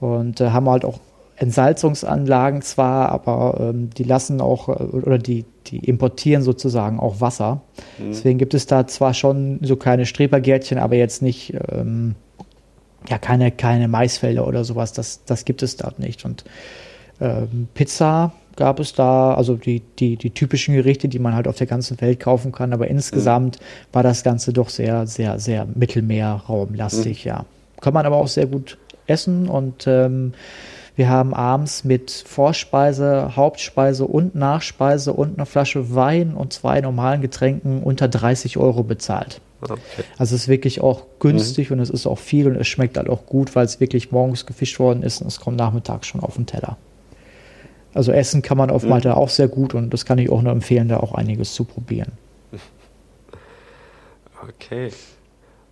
[0.00, 1.00] und äh, haben halt auch
[1.36, 7.62] Entsalzungsanlagen zwar, aber ähm, die lassen auch, äh, oder die, die importieren sozusagen auch Wasser.
[7.98, 8.10] Mhm.
[8.10, 12.14] Deswegen gibt es da zwar schon so kleine Strebergärtchen, aber jetzt nicht, ähm,
[13.08, 14.92] ja, keine, keine Maisfelder oder sowas.
[14.92, 16.24] Das, das gibt es dort nicht.
[16.24, 16.44] Und
[17.20, 21.56] ähm, Pizza gab es da, also die, die, die typischen Gerichte, die man halt auf
[21.56, 23.94] der ganzen Welt kaufen kann, aber insgesamt mhm.
[23.94, 27.28] war das Ganze doch sehr, sehr, sehr Mittelmeerraumlastig, mhm.
[27.28, 27.44] ja.
[27.80, 30.32] Kann man aber auch sehr gut essen und ähm,
[30.96, 37.20] wir haben abends mit Vorspeise, Hauptspeise und Nachspeise und einer Flasche Wein und zwei normalen
[37.20, 39.40] Getränken unter 30 Euro bezahlt.
[39.60, 40.04] Okay.
[40.18, 41.76] Also es ist wirklich auch günstig mhm.
[41.76, 44.46] und es ist auch viel und es schmeckt halt auch gut, weil es wirklich morgens
[44.46, 46.76] gefischt worden ist und es kommt nachmittags schon auf den Teller.
[47.94, 48.90] Also essen kann man auf mhm.
[48.90, 51.64] Malta auch sehr gut und das kann ich auch nur empfehlen, da auch einiges zu
[51.64, 52.12] probieren.
[54.46, 54.90] Okay.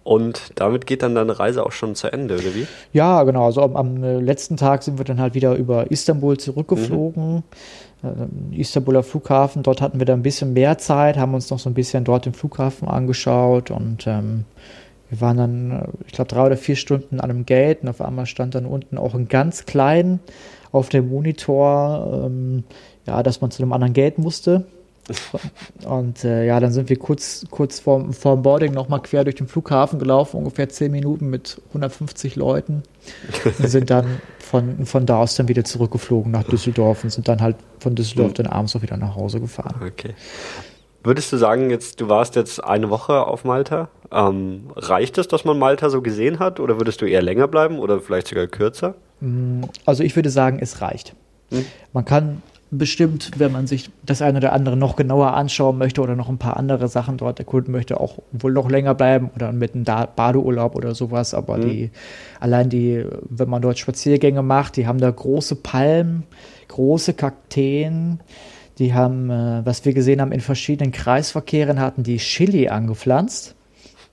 [0.03, 2.67] Und damit geht dann deine Reise auch schon zu Ende, oder wie?
[2.93, 3.45] Ja, genau.
[3.45, 7.45] Also am, am äh, letzten Tag sind wir dann halt wieder über Istanbul zurückgeflogen.
[8.03, 8.53] Mhm.
[8.53, 11.71] Äh, Istanbuler Flughafen, dort hatten wir dann ein bisschen mehr Zeit, haben uns noch so
[11.71, 14.45] ein bisschen dort den Flughafen angeschaut und ähm,
[15.09, 18.01] wir waren dann, äh, ich glaube, drei oder vier Stunden an einem Gate und auf
[18.01, 20.19] einmal stand dann unten auch ein ganz klein
[20.73, 22.65] auf dem Monitor, ähm,
[23.07, 24.67] ja, dass man zu einem anderen Gate musste.
[25.85, 29.49] Und äh, ja, dann sind wir kurz, kurz vorm, vorm Boarding nochmal quer durch den
[29.49, 32.85] Flughafen gelaufen, ungefähr zehn Minuten mit 150 Leuten.
[33.59, 37.41] Und sind dann von, von da aus dann wieder zurückgeflogen nach Düsseldorf und sind dann
[37.41, 38.35] halt von Düsseldorf mhm.
[38.35, 39.75] dann abends auch wieder nach Hause gefahren.
[39.85, 40.15] Okay.
[41.05, 43.89] Würdest du sagen, jetzt, du warst jetzt eine Woche auf Malta?
[44.13, 46.61] Ähm, reicht es, dass man Malta so gesehen hat?
[46.61, 48.95] Oder würdest du eher länger bleiben oder vielleicht sogar kürzer?
[49.23, 51.15] Mm, also ich würde sagen, es reicht.
[51.51, 51.65] Hm?
[51.93, 56.17] Man kann bestimmt, wenn man sich das eine oder andere noch genauer anschauen möchte oder
[56.17, 59.75] noch ein paar andere Sachen dort erkunden möchte, auch wohl noch länger bleiben oder mit
[59.75, 61.35] einem Badeurlaub oder sowas.
[61.35, 61.63] Aber mhm.
[61.63, 61.91] die,
[62.41, 66.25] allein die, wenn man dort Spaziergänge macht, die haben da große Palmen,
[66.69, 68.21] große Kakteen.
[68.79, 73.55] Die haben, äh, was wir gesehen haben, in verschiedenen Kreisverkehren hatten die Chili angepflanzt.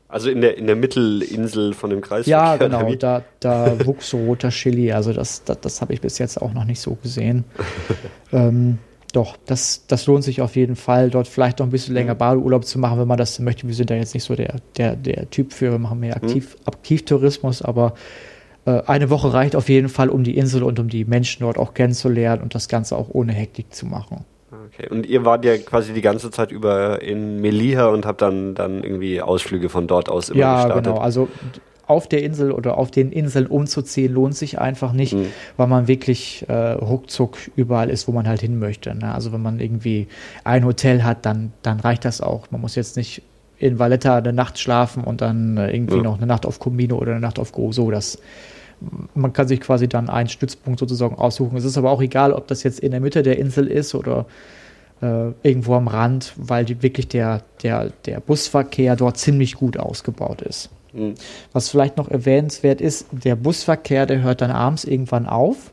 [0.10, 2.26] Also in der, in der Mittelinsel von dem Kreis.
[2.26, 4.92] Ja, genau, da, da wuchs so roter Chili.
[4.92, 7.46] Also das, das, das habe ich bis jetzt auch noch nicht so gesehen.
[8.34, 8.80] ähm,
[9.14, 12.16] doch, das, das lohnt sich auf jeden Fall, dort vielleicht noch ein bisschen länger.
[12.16, 13.68] Badeurlaub zu machen, wenn man das möchte.
[13.68, 16.24] Wir sind da jetzt nicht so der, der, der Typ für, wir machen mehr mhm.
[16.24, 16.68] Aktiv, mhm.
[16.68, 17.94] Aktivtourismus, aber
[18.66, 21.58] äh, eine Woche reicht auf jeden Fall, um die Insel und um die Menschen dort
[21.58, 24.26] auch kennenzulernen und das Ganze auch ohne Hektik zu machen.
[24.52, 28.56] Okay, und ihr wart ja quasi die ganze Zeit über in Melilla und habt dann,
[28.56, 30.86] dann irgendwie Ausflüge von dort aus immer ja, gestartet?
[30.88, 31.04] Ja, genau.
[31.04, 31.28] Also
[31.90, 35.28] auf der Insel oder auf den Inseln umzuziehen lohnt sich einfach nicht, mhm.
[35.58, 38.94] weil man wirklich äh, ruckzuck überall ist, wo man halt hin möchte.
[38.94, 39.14] Ne?
[39.14, 40.08] Also wenn man irgendwie
[40.44, 42.52] ein Hotel hat, dann, dann reicht das auch.
[42.52, 43.24] Man muss jetzt nicht
[43.58, 46.04] in Valletta eine Nacht schlafen und dann äh, irgendwie ja.
[46.04, 47.90] noch eine Nacht auf Comino oder eine Nacht auf Gozo.
[47.90, 48.20] Das,
[49.14, 51.58] man kann sich quasi dann einen Stützpunkt sozusagen aussuchen.
[51.58, 54.26] Es ist aber auch egal, ob das jetzt in der Mitte der Insel ist oder
[55.02, 60.42] äh, irgendwo am Rand, weil die, wirklich der, der, der Busverkehr dort ziemlich gut ausgebaut
[60.42, 60.70] ist.
[60.94, 61.16] Mhm.
[61.54, 65.72] Was vielleicht noch erwähnenswert ist, der Busverkehr, der hört dann abends irgendwann auf.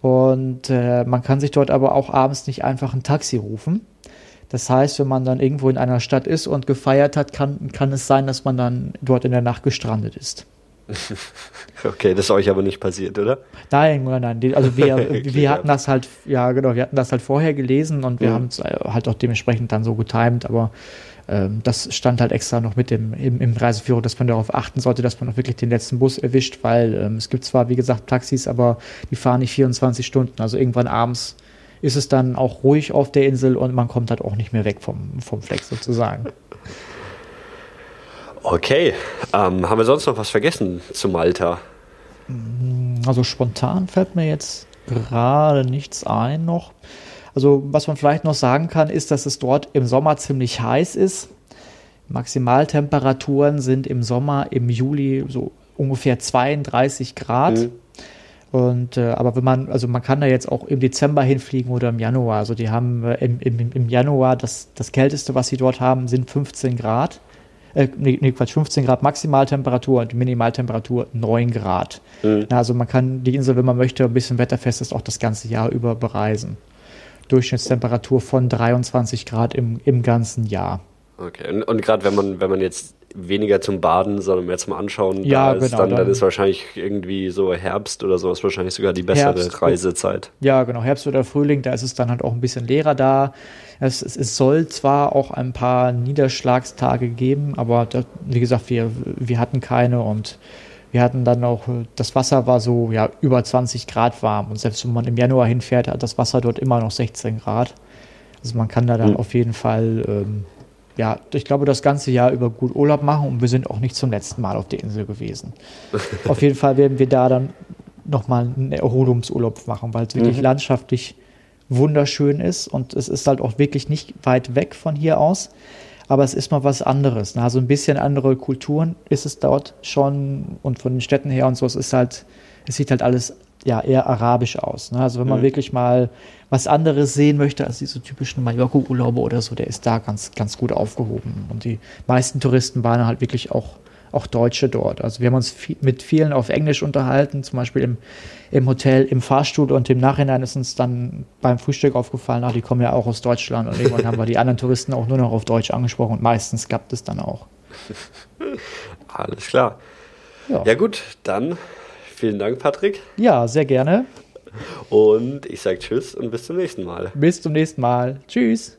[0.00, 3.84] Und äh, man kann sich dort aber auch abends nicht einfach ein Taxi rufen.
[4.48, 7.92] Das heißt, wenn man dann irgendwo in einer Stadt ist und gefeiert hat, kann, kann
[7.92, 10.46] es sein, dass man dann dort in der Nacht gestrandet ist.
[11.84, 13.38] Okay, das ist euch aber nicht passiert, oder?
[13.70, 14.54] Nein, nein, nein.
[14.54, 18.20] Also wir, wir hatten das halt, ja genau, wir hatten das halt vorher gelesen und
[18.20, 18.34] wir mhm.
[18.34, 20.72] haben es äh, halt auch dementsprechend dann so getimt, aber
[21.28, 24.80] ähm, das stand halt extra noch mit dem, im, im, Reiseführer, dass man darauf achten
[24.80, 27.76] sollte, dass man auch wirklich den letzten Bus erwischt, weil ähm, es gibt zwar, wie
[27.76, 28.78] gesagt, Taxis, aber
[29.10, 30.40] die fahren nicht 24 Stunden.
[30.40, 31.36] Also irgendwann abends
[31.80, 34.64] ist es dann auch ruhig auf der Insel und man kommt halt auch nicht mehr
[34.64, 36.24] weg vom, vom Fleck sozusagen.
[38.50, 38.94] Okay,
[39.34, 41.58] ähm, haben wir sonst noch was vergessen zu Malta?
[43.06, 46.72] Also spontan fällt mir jetzt gerade nichts ein noch.
[47.34, 50.96] Also was man vielleicht noch sagen kann, ist, dass es dort im Sommer ziemlich heiß
[50.96, 51.28] ist.
[52.08, 57.58] Maximaltemperaturen sind im Sommer im Juli so ungefähr 32 Grad.
[57.58, 57.72] Mhm.
[58.50, 61.90] Und äh, aber wenn man, also man kann da jetzt auch im Dezember hinfliegen oder
[61.90, 62.38] im Januar.
[62.38, 66.08] Also die haben äh, im, im, im Januar das, das kälteste, was sie dort haben,
[66.08, 67.20] sind 15 Grad.
[67.74, 72.00] Äh, nee, nee, Quatsch, 15 Grad Maximaltemperatur und Minimaltemperatur 9 Grad.
[72.22, 72.46] Mhm.
[72.50, 75.48] Also man kann die Insel, wenn man möchte, ein bisschen wetterfest ist, auch das ganze
[75.48, 76.56] Jahr über bereisen.
[77.28, 80.80] Durchschnittstemperatur von 23 Grad im, im ganzen Jahr.
[81.18, 84.72] Okay, und, und gerade wenn man, wenn man jetzt weniger zum Baden, sondern mehr zum
[84.72, 88.74] Anschauen ja, da ist, genau, dann, dann, ist wahrscheinlich irgendwie so Herbst oder sowas wahrscheinlich
[88.74, 90.30] sogar die bessere Herbst, Reisezeit.
[90.40, 93.32] Ja, genau, Herbst oder Frühling, da ist es dann halt auch ein bisschen leerer da.
[93.80, 98.90] Es, es, es soll zwar auch ein paar Niederschlagstage geben, aber das, wie gesagt, wir,
[99.04, 100.38] wir hatten keine und
[100.90, 101.64] wir hatten dann auch,
[101.96, 105.46] das Wasser war so ja über 20 Grad warm und selbst wenn man im Januar
[105.46, 107.74] hinfährt, hat das Wasser dort immer noch 16 Grad.
[108.42, 109.16] Also man kann da dann mhm.
[109.16, 110.44] auf jeden Fall ähm,
[110.98, 113.94] ja, ich glaube, das ganze Jahr über gut Urlaub machen und wir sind auch nicht
[113.94, 115.52] zum letzten Mal auf der Insel gewesen.
[116.28, 117.50] auf jeden Fall werden wir da dann
[118.04, 120.42] nochmal einen Erholungsurlaub machen, weil es wirklich mhm.
[120.42, 121.14] landschaftlich
[121.68, 125.50] wunderschön ist und es ist halt auch wirklich nicht weit weg von hier aus,
[126.08, 127.36] aber es ist mal was anderes.
[127.36, 127.42] Ne?
[127.42, 131.56] Also ein bisschen andere Kulturen ist es dort schon und von den Städten her und
[131.56, 132.24] so, es ist halt,
[132.66, 134.92] es sieht halt alles ja eher arabisch aus.
[134.92, 135.00] Ne?
[135.00, 135.44] Also wenn man mhm.
[135.44, 136.10] wirklich mal
[136.50, 140.56] was anderes sehen möchte als diese typischen Mallorca-Urlaube oder so, der ist da ganz, ganz
[140.56, 141.46] gut aufgehoben.
[141.50, 143.74] Und die meisten Touristen waren halt wirklich auch,
[144.12, 145.02] auch Deutsche dort.
[145.02, 147.96] Also wir haben uns viel, mit vielen auf Englisch unterhalten, zum Beispiel im,
[148.50, 152.62] im Hotel, im Fahrstuhl und im Nachhinein ist uns dann beim Frühstück aufgefallen, ach, die
[152.62, 155.32] kommen ja auch aus Deutschland und irgendwann haben wir die anderen Touristen auch nur noch
[155.32, 157.46] auf Deutsch angesprochen und meistens gab es dann auch.
[159.08, 159.78] Alles klar.
[160.48, 160.62] Ja.
[160.64, 161.58] ja gut, dann
[162.18, 163.00] vielen Dank, Patrick.
[163.16, 164.04] Ja, sehr gerne.
[164.90, 167.12] Und ich sage Tschüss und bis zum nächsten Mal.
[167.14, 168.20] Bis zum nächsten Mal.
[168.26, 168.76] Tschüss.